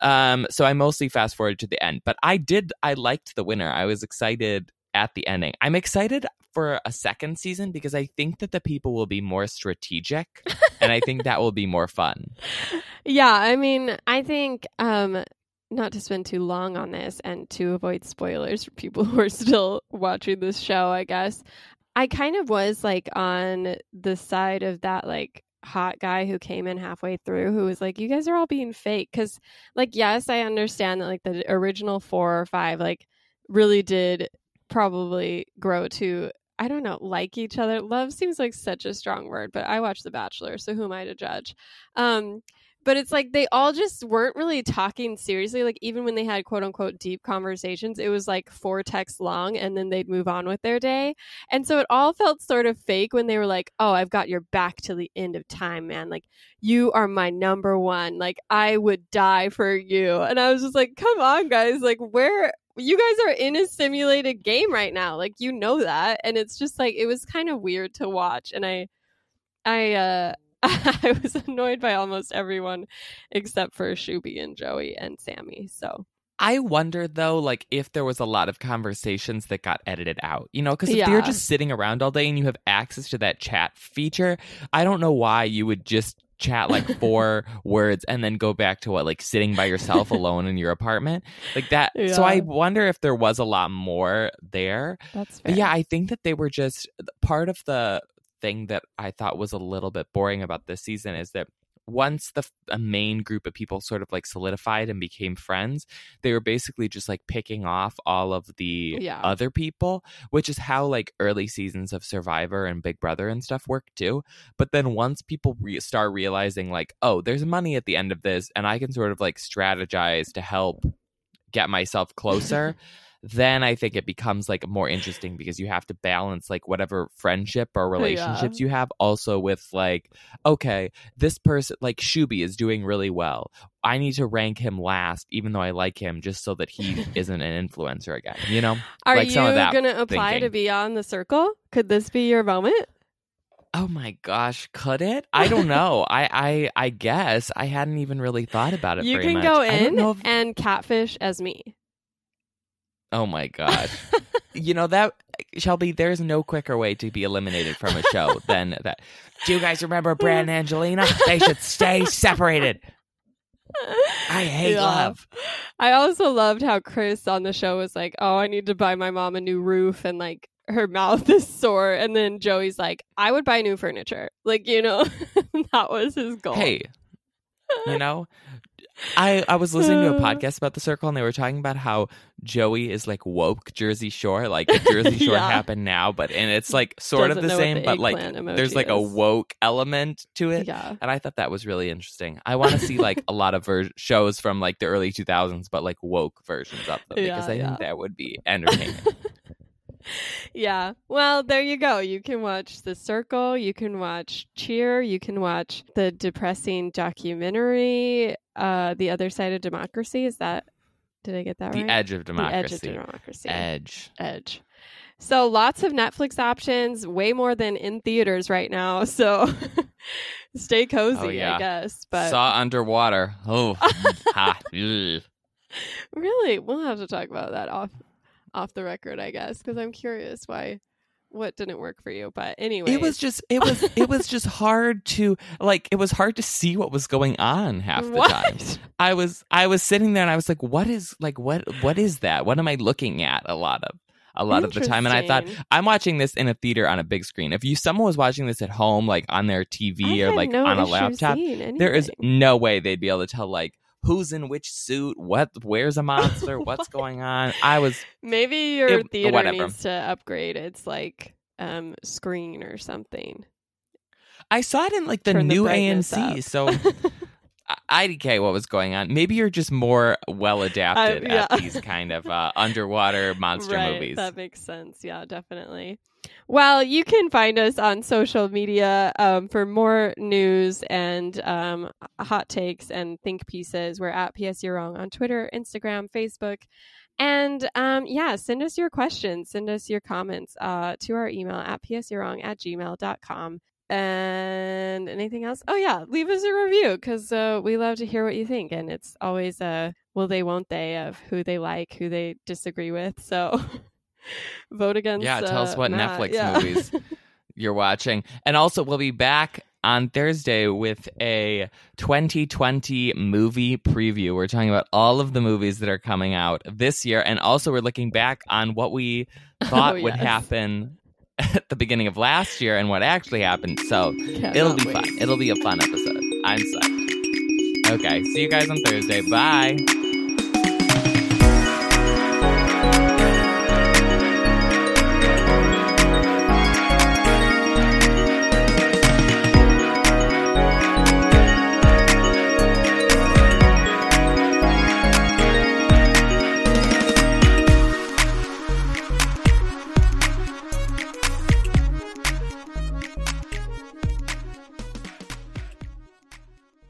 Um, 0.01 0.45
so 0.49 0.65
I 0.65 0.73
mostly 0.73 1.09
fast 1.09 1.35
forward 1.35 1.59
to 1.59 1.67
the 1.67 1.81
end. 1.81 2.01
But 2.05 2.17
I 2.21 2.37
did 2.37 2.73
I 2.83 2.93
liked 2.93 3.35
the 3.35 3.43
winner. 3.43 3.69
I 3.71 3.85
was 3.85 4.03
excited 4.03 4.71
at 4.93 5.15
the 5.15 5.25
ending. 5.27 5.53
I'm 5.61 5.75
excited 5.75 6.25
for 6.51 6.79
a 6.85 6.91
second 6.91 7.37
season 7.37 7.71
because 7.71 7.93
I 7.93 8.05
think 8.17 8.39
that 8.39 8.51
the 8.51 8.61
people 8.61 8.93
will 8.93 9.07
be 9.07 9.19
more 9.19 9.45
strategic 9.47 10.27
and 10.79 10.91
I 10.91 11.01
think 11.01 11.23
that 11.23 11.39
will 11.39 11.51
be 11.51 11.65
more 11.65 11.87
fun. 11.87 12.31
Yeah, 13.07 13.31
I 13.31 13.55
mean, 13.55 13.97
I 14.07 14.23
think 14.23 14.65
um 14.79 15.23
not 15.71 15.91
to 15.93 16.01
spend 16.01 16.25
too 16.25 16.43
long 16.43 16.77
on 16.77 16.91
this 16.91 17.19
and 17.23 17.49
to 17.51 17.73
avoid 17.73 18.03
spoilers 18.03 18.63
for 18.63 18.71
people 18.71 19.03
who 19.05 19.19
are 19.19 19.29
still 19.29 19.81
watching 19.91 20.39
this 20.39 20.59
show, 20.59 20.87
I 20.89 21.03
guess. 21.03 21.43
I 21.95 22.07
kind 22.07 22.35
of 22.35 22.49
was 22.49 22.83
like 22.83 23.09
on 23.15 23.77
the 23.93 24.15
side 24.15 24.63
of 24.63 24.81
that 24.81 25.07
like 25.07 25.43
hot 25.63 25.97
guy 25.99 26.25
who 26.25 26.37
came 26.37 26.67
in 26.67 26.77
halfway 26.77 27.17
through 27.17 27.51
who 27.51 27.65
was 27.65 27.81
like 27.81 27.97
you 27.97 28.07
guys 28.07 28.27
are 28.27 28.35
all 28.35 28.45
being 28.45 28.71
fake 28.71 29.09
cuz 29.11 29.39
like 29.75 29.95
yes, 29.95 30.29
I 30.29 30.41
understand 30.41 31.01
that 31.01 31.07
like 31.07 31.23
the 31.23 31.43
original 31.51 31.99
4 31.99 32.41
or 32.41 32.45
5 32.45 32.79
like 32.79 33.07
really 33.47 33.81
did 33.81 34.29
probably 34.69 35.45
grow 35.59 35.87
to 35.87 36.31
I 36.57 36.67
don't 36.69 36.83
know, 36.83 36.97
like 37.01 37.37
each 37.37 37.57
other. 37.57 37.81
Love 37.81 38.13
seems 38.13 38.39
like 38.39 38.53
such 38.53 38.85
a 38.85 38.93
strong 38.93 39.27
word, 39.27 39.51
but 39.51 39.65
I 39.65 39.81
watched 39.81 40.03
The 40.03 40.11
Bachelor, 40.11 40.57
so 40.57 40.73
who 40.73 40.85
am 40.85 40.91
I 40.91 41.03
to 41.05 41.13
judge? 41.13 41.53
Um, 41.95 42.41
but 42.85 42.97
it's 42.97 43.11
like 43.11 43.31
they 43.31 43.47
all 43.51 43.73
just 43.73 44.03
weren't 44.03 44.35
really 44.35 44.63
talking 44.63 45.17
seriously. 45.17 45.63
Like 45.63 45.79
even 45.81 46.05
when 46.05 46.15
they 46.15 46.23
had 46.23 46.45
quote 46.45 46.63
unquote 46.63 46.99
deep 46.99 47.23
conversations, 47.23 47.99
it 47.99 48.09
was 48.09 48.27
like 48.27 48.49
four 48.49 48.83
texts 48.83 49.19
long, 49.19 49.57
and 49.57 49.75
then 49.75 49.89
they'd 49.89 50.07
move 50.07 50.27
on 50.27 50.47
with 50.47 50.61
their 50.61 50.79
day. 50.79 51.15
And 51.49 51.67
so 51.67 51.79
it 51.79 51.87
all 51.89 52.13
felt 52.13 52.41
sort 52.41 52.67
of 52.67 52.77
fake 52.77 53.11
when 53.13 53.27
they 53.27 53.37
were 53.37 53.47
like, 53.47 53.71
"Oh, 53.79 53.91
I've 53.91 54.11
got 54.11 54.29
your 54.29 54.41
back 54.41 54.77
till 54.77 54.95
the 54.95 55.11
end 55.15 55.35
of 55.35 55.47
time, 55.47 55.87
man. 55.87 56.09
Like 56.09 56.25
you 56.61 56.91
are 56.93 57.07
my 57.07 57.31
number 57.31 57.77
one. 57.77 58.19
Like 58.19 58.37
I 58.49 58.77
would 58.77 59.09
die 59.11 59.49
for 59.49 59.75
you." 59.75 60.21
And 60.21 60.39
I 60.39 60.53
was 60.53 60.61
just 60.61 60.75
like, 60.75 60.95
"Come 60.95 61.19
on, 61.19 61.49
guys! 61.49 61.81
Like 61.81 61.99
where 61.99 62.53
you 62.77 62.97
guys 62.97 63.25
are 63.25 63.31
in 63.31 63.55
a 63.55 63.65
simulated 63.67 64.43
game 64.43 64.71
right 64.73 64.93
now 64.93 65.15
like 65.15 65.33
you 65.37 65.51
know 65.51 65.81
that 65.81 66.19
and 66.25 66.37
it's 66.37 66.57
just 66.57 66.77
like 66.77 66.93
it 66.95 67.05
was 67.05 67.23
kind 67.23 67.49
of 67.49 67.61
weird 67.61 67.93
to 67.93 68.09
watch 68.09 68.51
and 68.53 68.65
i 68.65 68.85
i 69.63 69.93
uh 69.93 70.33
i 71.03 71.19
was 71.23 71.35
annoyed 71.47 71.79
by 71.79 71.93
almost 71.93 72.31
everyone 72.33 72.85
except 73.31 73.75
for 73.75 73.93
shooby 73.93 74.41
and 74.41 74.57
joey 74.57 74.95
and 74.97 75.19
sammy 75.19 75.67
so 75.71 76.05
I 76.37 76.59
wonder 76.59 77.07
though, 77.07 77.39
like 77.39 77.65
if 77.71 77.93
there 77.93 78.03
was 78.03 78.19
a 78.19 78.25
lot 78.25 78.49
of 78.49 78.59
conversations 78.59 79.45
that 79.45 79.61
got 79.61 79.79
edited 79.87 80.19
out, 80.21 80.49
you 80.51 80.61
know, 80.61 80.71
because 80.71 80.93
if 80.93 80.97
Yeah. 80.97 81.09
you're 81.09 81.21
just 81.21 81.45
sitting 81.45 81.71
around 81.71 82.03
all 82.03 82.11
day 82.11 82.27
and 82.27 82.37
you 82.37 82.43
have 82.45 82.57
access 82.67 83.07
to 83.09 83.17
that 83.19 83.39
chat 83.39 83.77
feature, 83.77 84.37
I 84.73 84.83
don't 84.83 84.99
know 84.99 85.13
why 85.13 85.45
you 85.45 85.65
would 85.65 85.85
just 85.85 86.21
chat 86.37 86.69
like 86.69 86.89
four 86.99 87.45
words 87.63 88.03
and 88.09 88.21
then 88.21 88.35
go 88.35 88.53
back 88.53 88.81
to 88.81 88.91
what, 88.91 89.05
like 89.05 89.21
sitting 89.21 89.55
by 89.55 89.63
yourself 89.65 90.11
alone 90.11 90.45
in 90.45 90.57
your 90.57 90.71
apartment, 90.71 91.23
like 91.55 91.69
that. 91.69 91.93
So 92.05 92.23
I 92.25 92.41
wonder 92.41 92.85
if 92.85 92.99
there 92.99 93.15
was 93.15 93.39
a 93.39 93.45
lot 93.45 93.71
more 93.71 94.31
there. 94.41 94.97
that's 95.13 95.39
fair 95.39 95.51
But 95.51 95.53
yeah, 95.55 95.71
I 95.71 95.83
think 95.83 96.09
that 96.09 96.23
they 96.23 96.33
were 96.33 96.49
just 96.49 96.89
part 97.21 97.47
of 97.47 97.59
the 97.65 98.01
thing 98.45 98.67
that 98.67 98.83
I 98.99 99.09
thought 99.11 99.37
was 99.37 99.53
a 99.53 99.57
little 99.57 99.91
bit 99.91 100.07
boring 100.13 100.43
about 100.43 100.67
this 100.67 100.81
season 100.81 101.15
is 101.15 101.31
that 101.31 101.47
once 101.87 102.31
the 102.35 102.43
main 102.79 103.19
group 103.19 103.45
of 103.45 103.53
people 103.53 103.79
sort 103.79 104.01
of 104.01 104.07
like 104.11 104.25
solidified 104.25 104.89
and 104.89 104.99
became 104.99 105.35
friends, 105.35 105.85
they 106.23 106.31
were 106.33 106.39
basically 106.39 106.87
just 106.89 107.07
like 107.07 107.21
picking 107.27 107.63
off 107.65 107.95
all 108.07 108.33
of 108.33 108.45
the 108.57 108.97
Yeah. 109.01 109.21
other 109.21 109.49
people, 109.51 110.03
which 110.31 110.49
is 110.49 110.57
how 110.57 110.85
like 110.85 111.11
early 111.19 111.47
seasons 111.47 111.93
of 111.93 112.03
Survivor 112.03 112.65
and 112.65 112.81
Big 112.81 112.99
Brother 112.99 113.29
and 113.29 113.43
stuff 113.43 113.63
work 113.67 113.85
too. 113.95 114.23
But 114.57 114.71
then 114.71 114.95
once 114.95 115.21
people 115.21 115.57
re- 115.59 115.79
start 115.79 116.11
realizing 116.11 116.71
like, 116.71 116.93
oh, 117.03 117.21
there's 117.21 117.45
money 117.45 117.75
at 117.75 117.85
the 117.85 117.95
end 117.97 118.11
of 118.11 118.23
this, 118.23 118.49
and 118.55 118.65
I 118.67 118.79
can 118.79 118.91
sort 118.91 119.11
of 119.11 119.19
like 119.19 119.37
strategize 119.37 120.31
to 120.33 120.41
help 120.41 120.85
get 121.51 121.69
myself 121.69 122.15
closer. 122.23 122.75
Then 123.33 123.63
I 123.63 123.73
think 123.73 123.95
it 123.95 124.05
becomes 124.05 124.47
like 124.47 124.67
more 124.67 124.87
interesting 124.87 125.35
because 125.35 125.59
you 125.59 125.65
have 125.65 125.85
to 125.87 125.95
balance 125.95 126.47
like 126.47 126.67
whatever 126.67 127.09
friendship 127.15 127.69
or 127.75 127.89
relationships 127.97 128.59
you 128.59 128.69
have 128.69 128.91
also 128.99 129.39
with 129.39 129.67
like, 129.73 130.11
okay, 130.45 130.91
this 131.17 131.39
person 131.39 131.75
like 131.81 131.97
Shooby 131.97 132.43
is 132.43 132.55
doing 132.55 132.85
really 132.85 133.09
well. 133.09 133.51
I 133.83 133.97
need 133.97 134.13
to 134.13 134.27
rank 134.27 134.59
him 134.59 134.79
last, 134.79 135.25
even 135.31 135.53
though 135.53 135.61
I 135.61 135.71
like 135.71 135.99
him, 135.99 136.21
just 136.21 136.43
so 136.43 136.53
that 136.55 136.69
he 136.69 137.03
isn't 137.15 137.41
an 137.41 137.67
influencer 137.67 138.15
again. 138.15 138.37
You 138.47 138.61
know? 138.61 138.77
are 139.07 139.15
like 139.15 139.27
you 139.27 139.33
some 139.33 139.47
of 139.47 139.55
that 139.55 139.73
gonna 139.73 139.95
apply 139.97 140.39
to 140.39 140.49
be 140.51 140.69
on 140.69 140.93
the 140.93 141.03
circle 141.03 141.51
could 141.71 141.89
this 141.89 142.09
be 142.09 142.29
your 142.29 142.43
moment 142.43 142.87
Oh 143.77 143.89
my 143.89 144.15
gosh, 144.21 144.69
could 144.71 145.01
it? 145.01 145.27
I 145.33 145.49
don't 145.49 145.67
know. 145.67 146.05
I 146.09 146.29
I 146.31 146.85
I 146.85 146.89
guess 146.91 147.51
I 147.53 147.65
hadn't 147.65 147.97
even 147.97 148.21
really 148.21 148.45
thought 148.45 148.71
about 148.71 148.99
it. 148.99 149.03
you 149.03 149.17
very 149.17 149.25
can 149.25 149.33
much. 149.33 149.43
go 149.43 149.61
in 149.61 149.99
if- 149.99 150.21
and 150.23 150.55
catfish 150.55 151.17
as 151.19 151.41
me 151.41 151.75
oh 153.15 153.25
my 153.25 153.47
god. 153.47 153.89
you 154.53 154.73
know 154.73 154.87
that 154.87 155.13
Shelby, 155.57 155.91
there's 155.91 156.19
no 156.21 156.43
quicker 156.43 156.77
way 156.77 156.95
to 156.95 157.11
be 157.11 157.23
eliminated 157.23 157.77
from 157.77 157.95
a 157.95 158.01
show 158.11 158.39
than 158.47 158.77
that. 158.83 158.99
Do 159.45 159.53
you 159.53 159.59
guys 159.59 159.81
remember 159.83 160.15
Brad 160.15 160.41
and 160.41 160.49
Angelina? 160.49 161.05
They 161.27 161.39
should 161.39 161.57
stay 161.59 162.05
separated. 162.05 162.79
I 164.29 164.45
hate 164.45 164.73
Yeah. 164.73 164.81
love. 164.81 165.27
I 165.79 165.93
also 165.93 166.29
loved 166.31 166.61
how 166.61 166.79
Chris 166.79 167.27
on 167.27 167.43
the 167.43 167.51
show 167.53 167.77
was 167.77 167.95
like, 167.95 168.15
"Oh, 168.19 168.37
I 168.37 168.47
need 168.47 168.67
to 168.67 168.75
buy 168.75 168.95
my 168.95 169.11
mom 169.11 169.35
a 169.35 169.41
new 169.41 169.61
roof," 169.61 170.05
and 170.05 170.17
like 170.17 170.47
her 170.67 170.87
mouth 170.87 171.29
is 171.29 171.47
sore, 171.47 171.91
and 171.91 172.15
then 172.15 172.39
Joey's 172.39 172.79
like, 172.79 173.03
"I 173.17 173.31
would 173.31 173.43
buy 173.45 173.61
new 173.61 173.75
furniture." 173.77 174.29
Like 174.45 174.67
you 174.67 174.81
know, 174.81 175.03
that 175.73 175.89
was 175.89 176.15
his 176.15 176.35
goal. 176.37 176.53
Hey, 176.53 176.81
you 177.87 177.97
know, 177.97 178.27
I 179.17 179.43
I 179.47 179.55
was 179.57 179.73
listening 179.75 180.01
to 180.01 180.13
a 180.13 180.17
Uh. 180.17 180.19
podcast 180.35 180.57
about 180.57 180.73
the 180.73 180.79
circle 180.79 181.07
and 181.09 181.17
they 181.17 181.21
were 181.21 181.31
talking 181.31 181.57
about 181.59 181.75
how 181.77 182.07
Joey 182.43 182.91
is 182.91 183.07
like 183.07 183.25
woke 183.25 183.73
Jersey 183.73 184.09
Shore, 184.09 184.47
like 184.47 184.69
if 184.71 184.83
Jersey 184.91 185.17
Shore 185.17 185.35
Yeah. 185.35 185.49
happened 185.49 185.83
now, 185.83 186.11
but 186.11 186.31
and 186.31 186.49
it's 186.51 186.71
like 186.73 186.95
sort 186.99 187.29
Doesn't 187.29 187.43
of 187.43 187.49
the 187.49 187.55
same, 187.57 187.77
the 187.77 187.83
but 187.83 187.99
like 187.99 188.17
there's 188.55 188.75
like 188.75 188.87
a 188.89 188.99
woke 189.01 189.53
element 189.61 190.25
to 190.35 190.51
it. 190.51 190.67
yeah, 190.67 190.95
And 191.01 191.11
I 191.11 191.19
thought 191.19 191.35
that 191.37 191.51
was 191.51 191.65
really 191.65 191.89
interesting. 191.89 192.39
I 192.45 192.55
want 192.55 192.71
to 192.71 192.79
see 192.79 192.97
like 192.97 193.23
a 193.27 193.33
lot 193.33 193.53
of 193.53 193.65
ver- 193.65 193.89
shows 193.95 194.39
from 194.39 194.59
like 194.59 194.79
the 194.79 194.85
early 194.87 195.11
2000s, 195.11 195.67
but 195.71 195.83
like 195.83 195.97
woke 196.01 196.39
versions 196.45 196.81
of 196.81 196.87
them 196.87 197.15
because 197.15 197.47
Yeah, 197.49 197.65
I 197.65 197.67
think 197.67 197.79
that 197.79 197.97
would 197.97 198.15
be 198.15 198.39
entertaining. 198.45 198.95
yeah. 200.53 200.93
Well, 201.07 201.43
there 201.43 201.61
you 201.61 201.77
go. 201.77 201.99
You 201.99 202.21
can 202.21 202.41
watch 202.41 202.81
The 202.81 202.95
Circle. 202.95 203.57
You 203.57 203.73
can 203.73 203.99
watch 203.99 204.47
Cheer. 204.55 205.01
You 205.01 205.19
can 205.19 205.41
watch 205.41 205.83
the 205.95 206.11
depressing 206.11 206.91
documentary, 206.91 208.35
uh, 208.55 208.93
"The 208.95 209.09
Other 209.09 209.29
Side 209.29 209.53
of 209.53 209.61
Democracy." 209.61 210.25
Is 210.25 210.37
that? 210.37 210.65
Did 211.23 211.35
I 211.35 211.43
get 211.43 211.57
that 211.57 211.71
the 211.71 211.81
right? 211.81 211.89
edge 211.89 212.11
of 212.11 212.23
democracy. 212.25 212.77
The 212.77 212.87
Edge 212.87 212.95
of 212.97 213.05
Democracy. 213.05 213.49
Edge. 213.49 214.11
Edge. 214.19 214.61
So 215.17 215.47
lots 215.47 215.81
of 215.81 215.93
Netflix 215.93 216.37
options, 216.37 217.07
way 217.07 217.33
more 217.33 217.55
than 217.55 217.77
in 217.77 218.01
theaters 218.01 218.49
right 218.49 218.69
now. 218.69 219.05
So 219.15 219.51
stay 220.55 220.85
cozy, 220.85 221.19
Oh, 221.19 221.29
yeah. 221.29 221.55
I 221.55 221.59
guess. 221.59 222.05
But 222.11 222.29
Saw 222.29 222.53
underwater. 222.59 223.33
Oh, 223.47 223.75
really, 226.15 226.59
we'll 226.59 226.85
have 226.85 226.99
to 226.99 227.07
talk 227.07 227.29
about 227.29 227.51
that 227.51 227.69
off 227.69 227.89
off 228.55 228.73
the 228.73 228.83
record, 228.83 229.19
I 229.19 229.31
guess, 229.31 229.59
because 229.59 229.77
I'm 229.77 229.91
curious 229.91 230.43
why 230.45 230.79
what 231.29 231.55
didn't 231.55 231.79
work 231.79 232.01
for 232.01 232.09
you. 232.09 232.31
But 232.33 232.55
anyway, 232.57 232.91
It 232.91 233.01
was 233.01 233.17
just 233.17 233.43
it 233.49 233.59
was 233.59 233.83
it 233.95 234.09
was 234.09 234.27
just 234.27 234.45
hard 234.45 235.05
to 235.05 235.37
like 235.59 235.87
it 235.91 235.97
was 235.97 236.11
hard 236.11 236.37
to 236.37 236.43
see 236.43 236.77
what 236.77 236.91
was 236.91 237.07
going 237.07 237.37
on 237.39 237.81
half 237.81 238.03
the 238.03 238.11
what? 238.11 238.31
time. 238.31 238.57
I 238.97 239.13
was 239.13 239.43
I 239.51 239.67
was 239.67 239.83
sitting 239.83 240.13
there 240.13 240.23
and 240.23 240.31
I 240.31 240.35
was 240.35 240.49
like, 240.49 240.63
what 240.63 240.87
is 240.87 241.15
like 241.19 241.37
what 241.37 241.63
what 241.81 241.99
is 241.99 242.19
that? 242.19 242.45
What 242.45 242.57
am 242.57 242.67
I 242.67 242.75
looking 242.75 243.21
at 243.21 243.43
a 243.45 243.55
lot 243.55 243.83
of 243.83 243.99
a 244.37 244.45
lot 244.45 244.63
of 244.63 244.73
the 244.73 244.81
time? 244.81 245.05
And 245.05 245.15
I 245.15 245.27
thought 245.27 245.45
I'm 245.71 245.85
watching 245.85 246.17
this 246.17 246.33
in 246.33 246.47
a 246.47 246.53
theater 246.53 246.87
on 246.87 246.99
a 246.99 247.03
big 247.03 247.25
screen. 247.25 247.53
If 247.53 247.63
you 247.63 247.75
someone 247.75 248.05
was 248.05 248.17
watching 248.17 248.47
this 248.47 248.61
at 248.61 248.69
home, 248.69 249.07
like 249.07 249.25
on 249.29 249.47
their 249.47 249.61
I 249.61 249.65
TV 249.65 250.21
or 250.21 250.33
like 250.33 250.49
no 250.49 250.65
on 250.65 250.79
a 250.79 250.85
laptop, 250.85 251.37
there 251.37 251.93
is 251.93 252.09
no 252.19 252.57
way 252.57 252.79
they'd 252.79 252.99
be 252.99 253.09
able 253.09 253.25
to 253.25 253.35
tell 253.35 253.47
like 253.47 253.73
who's 254.05 254.31
in 254.31 254.47
which 254.49 254.71
suit, 254.71 255.19
what 255.19 255.49
where's 255.63 255.97
a 255.97 256.03
monster, 256.03 256.59
what's 256.59 256.87
going 256.87 257.21
on. 257.21 257.53
I 257.63 257.79
was 257.79 257.97
maybe 258.21 258.75
your 258.77 258.99
it- 258.99 259.11
theater 259.11 259.31
whatever. 259.33 259.57
needs 259.65 259.79
to 259.79 259.89
upgrade 259.89 260.55
its 260.57 260.85
like 260.87 261.33
um 261.59 261.95
screen 262.03 262.63
or 262.63 262.77
something. 262.77 263.45
I 264.51 264.61
saw 264.61 264.85
it 264.85 264.93
in 264.93 265.05
like 265.07 265.23
the 265.23 265.33
Turn 265.33 265.47
new 265.47 265.63
AMC, 265.65 266.37
up. 266.37 266.43
so 266.43 266.69
I- 267.89 268.03
I 268.03 268.07
didn't 268.07 268.21
get 268.21 268.41
what 268.41 268.53
was 268.53 268.65
going 268.65 268.93
on. 268.95 269.13
Maybe 269.13 269.35
you're 269.35 269.49
just 269.49 269.71
more 269.71 270.17
well 270.27 270.63
adapted 270.63 271.29
Uh, 271.29 271.33
yeah. 271.33 271.47
at 271.49 271.59
these 271.61 271.79
kind 271.81 272.11
of 272.11 272.25
uh, 272.27 272.51
underwater 272.55 273.33
monster 273.39 273.75
right, 273.75 273.93
movies. 273.93 274.15
That 274.17 274.35
makes 274.35 274.61
sense. 274.61 275.03
Yeah, 275.03 275.25
definitely. 275.25 275.99
Well, 276.47 276.81
you 276.81 277.03
can 277.03 277.29
find 277.29 277.59
us 277.59 277.77
on 277.77 278.01
social 278.01 278.49
media 278.49 279.11
um, 279.19 279.47
for 279.47 279.65
more 279.65 280.13
news 280.17 280.81
and 280.89 281.39
um, 281.43 281.91
hot 282.19 282.49
takes 282.49 282.89
and 282.89 283.19
think 283.21 283.45
pieces. 283.45 283.99
We're 283.99 284.09
at 284.09 284.33
PS 284.33 284.63
You're 284.63 284.75
Wrong 284.75 284.97
on 284.97 285.09
Twitter, 285.11 285.49
Instagram, 285.53 286.09
Facebook. 286.11 286.57
And 287.19 287.69
um, 287.75 288.05
yeah, 288.07 288.35
send 288.37 288.61
us 288.63 288.77
your 288.77 288.89
questions, 288.89 289.51
send 289.51 289.69
us 289.69 289.89
your 289.89 290.01
comments 290.01 290.57
uh, 290.59 290.95
to 291.01 291.13
our 291.13 291.29
email 291.29 291.55
at 291.57 291.81
psyourwrong 291.83 292.43
at 292.43 292.59
gmail.com. 292.59 293.61
And 293.89 295.07
anything 295.09 295.43
else? 295.43 295.61
Oh, 295.67 295.75
yeah, 295.75 296.05
leave 296.07 296.29
us 296.29 296.43
a 296.43 296.53
review 296.53 296.91
because 296.93 297.31
uh, 297.31 297.61
we 297.63 297.77
love 297.77 297.97
to 297.97 298.05
hear 298.05 298.23
what 298.25 298.35
you 298.35 298.45
think. 298.45 298.71
And 298.71 298.89
it's 298.91 299.15
always 299.21 299.61
a 299.61 299.93
will 300.13 300.27
they, 300.27 300.43
won't 300.43 300.69
they 300.69 300.97
of 300.97 301.17
who 301.29 301.43
they 301.43 301.57
like, 301.59 301.93
who 301.93 302.09
they 302.09 302.35
disagree 302.45 302.91
with. 302.91 303.21
So 303.23 303.61
Vote 304.71 304.97
against. 304.97 305.23
Yeah, 305.23 305.41
tell 305.41 305.61
us 305.63 305.73
uh, 305.73 305.77
what 305.77 305.91
Matt. 305.91 306.19
Netflix 306.19 306.33
Yeah. 306.33 306.53
movies 306.53 306.91
you're 307.55 307.73
watching. 307.73 308.23
And 308.45 308.57
also, 308.57 308.83
we'll 308.83 308.97
be 308.97 309.11
back 309.11 309.63
on 309.83 310.09
Thursday 310.09 310.67
with 310.67 311.07
a 311.21 311.69
2020 311.97 313.13
movie 313.15 313.77
preview. 313.77 314.33
We're 314.33 314.47
talking 314.47 314.69
about 314.69 314.87
all 314.91 315.19
of 315.19 315.33
the 315.33 315.41
movies 315.41 315.77
that 315.79 315.89
are 315.89 315.99
coming 315.99 316.33
out 316.33 316.63
this 316.65 317.05
year. 317.05 317.21
And 317.23 317.37
also, 317.39 317.71
we're 317.71 317.81
looking 317.81 318.09
back 318.09 318.41
on 318.49 318.73
what 318.73 318.91
we 318.91 319.27
thought 319.63 319.97
Oh, 319.97 320.01
would 320.01 320.15
yes. 320.15 320.23
happen 320.23 320.97
at 321.39 321.67
the 321.69 321.75
beginning 321.75 322.07
of 322.07 322.17
last 322.17 322.61
year 322.61 322.77
and 322.77 322.89
what 322.89 323.03
actually 323.03 323.41
happened. 323.41 323.79
So 323.87 324.13
Cannot 324.13 324.55
it'll 324.55 324.73
be 324.75 324.85
wait. 324.85 324.93
fun. 324.93 325.05
It'll 325.19 325.37
be 325.37 325.49
a 325.49 325.55
fun 325.57 325.81
episode. 325.81 326.21
I'm 326.45 326.59
psyched. 326.59 327.91
Okay, 327.91 328.23
see 328.23 328.41
you 328.41 328.49
guys 328.49 328.69
on 328.69 328.77
Thursday. 328.81 329.21
Bye. 329.29 329.77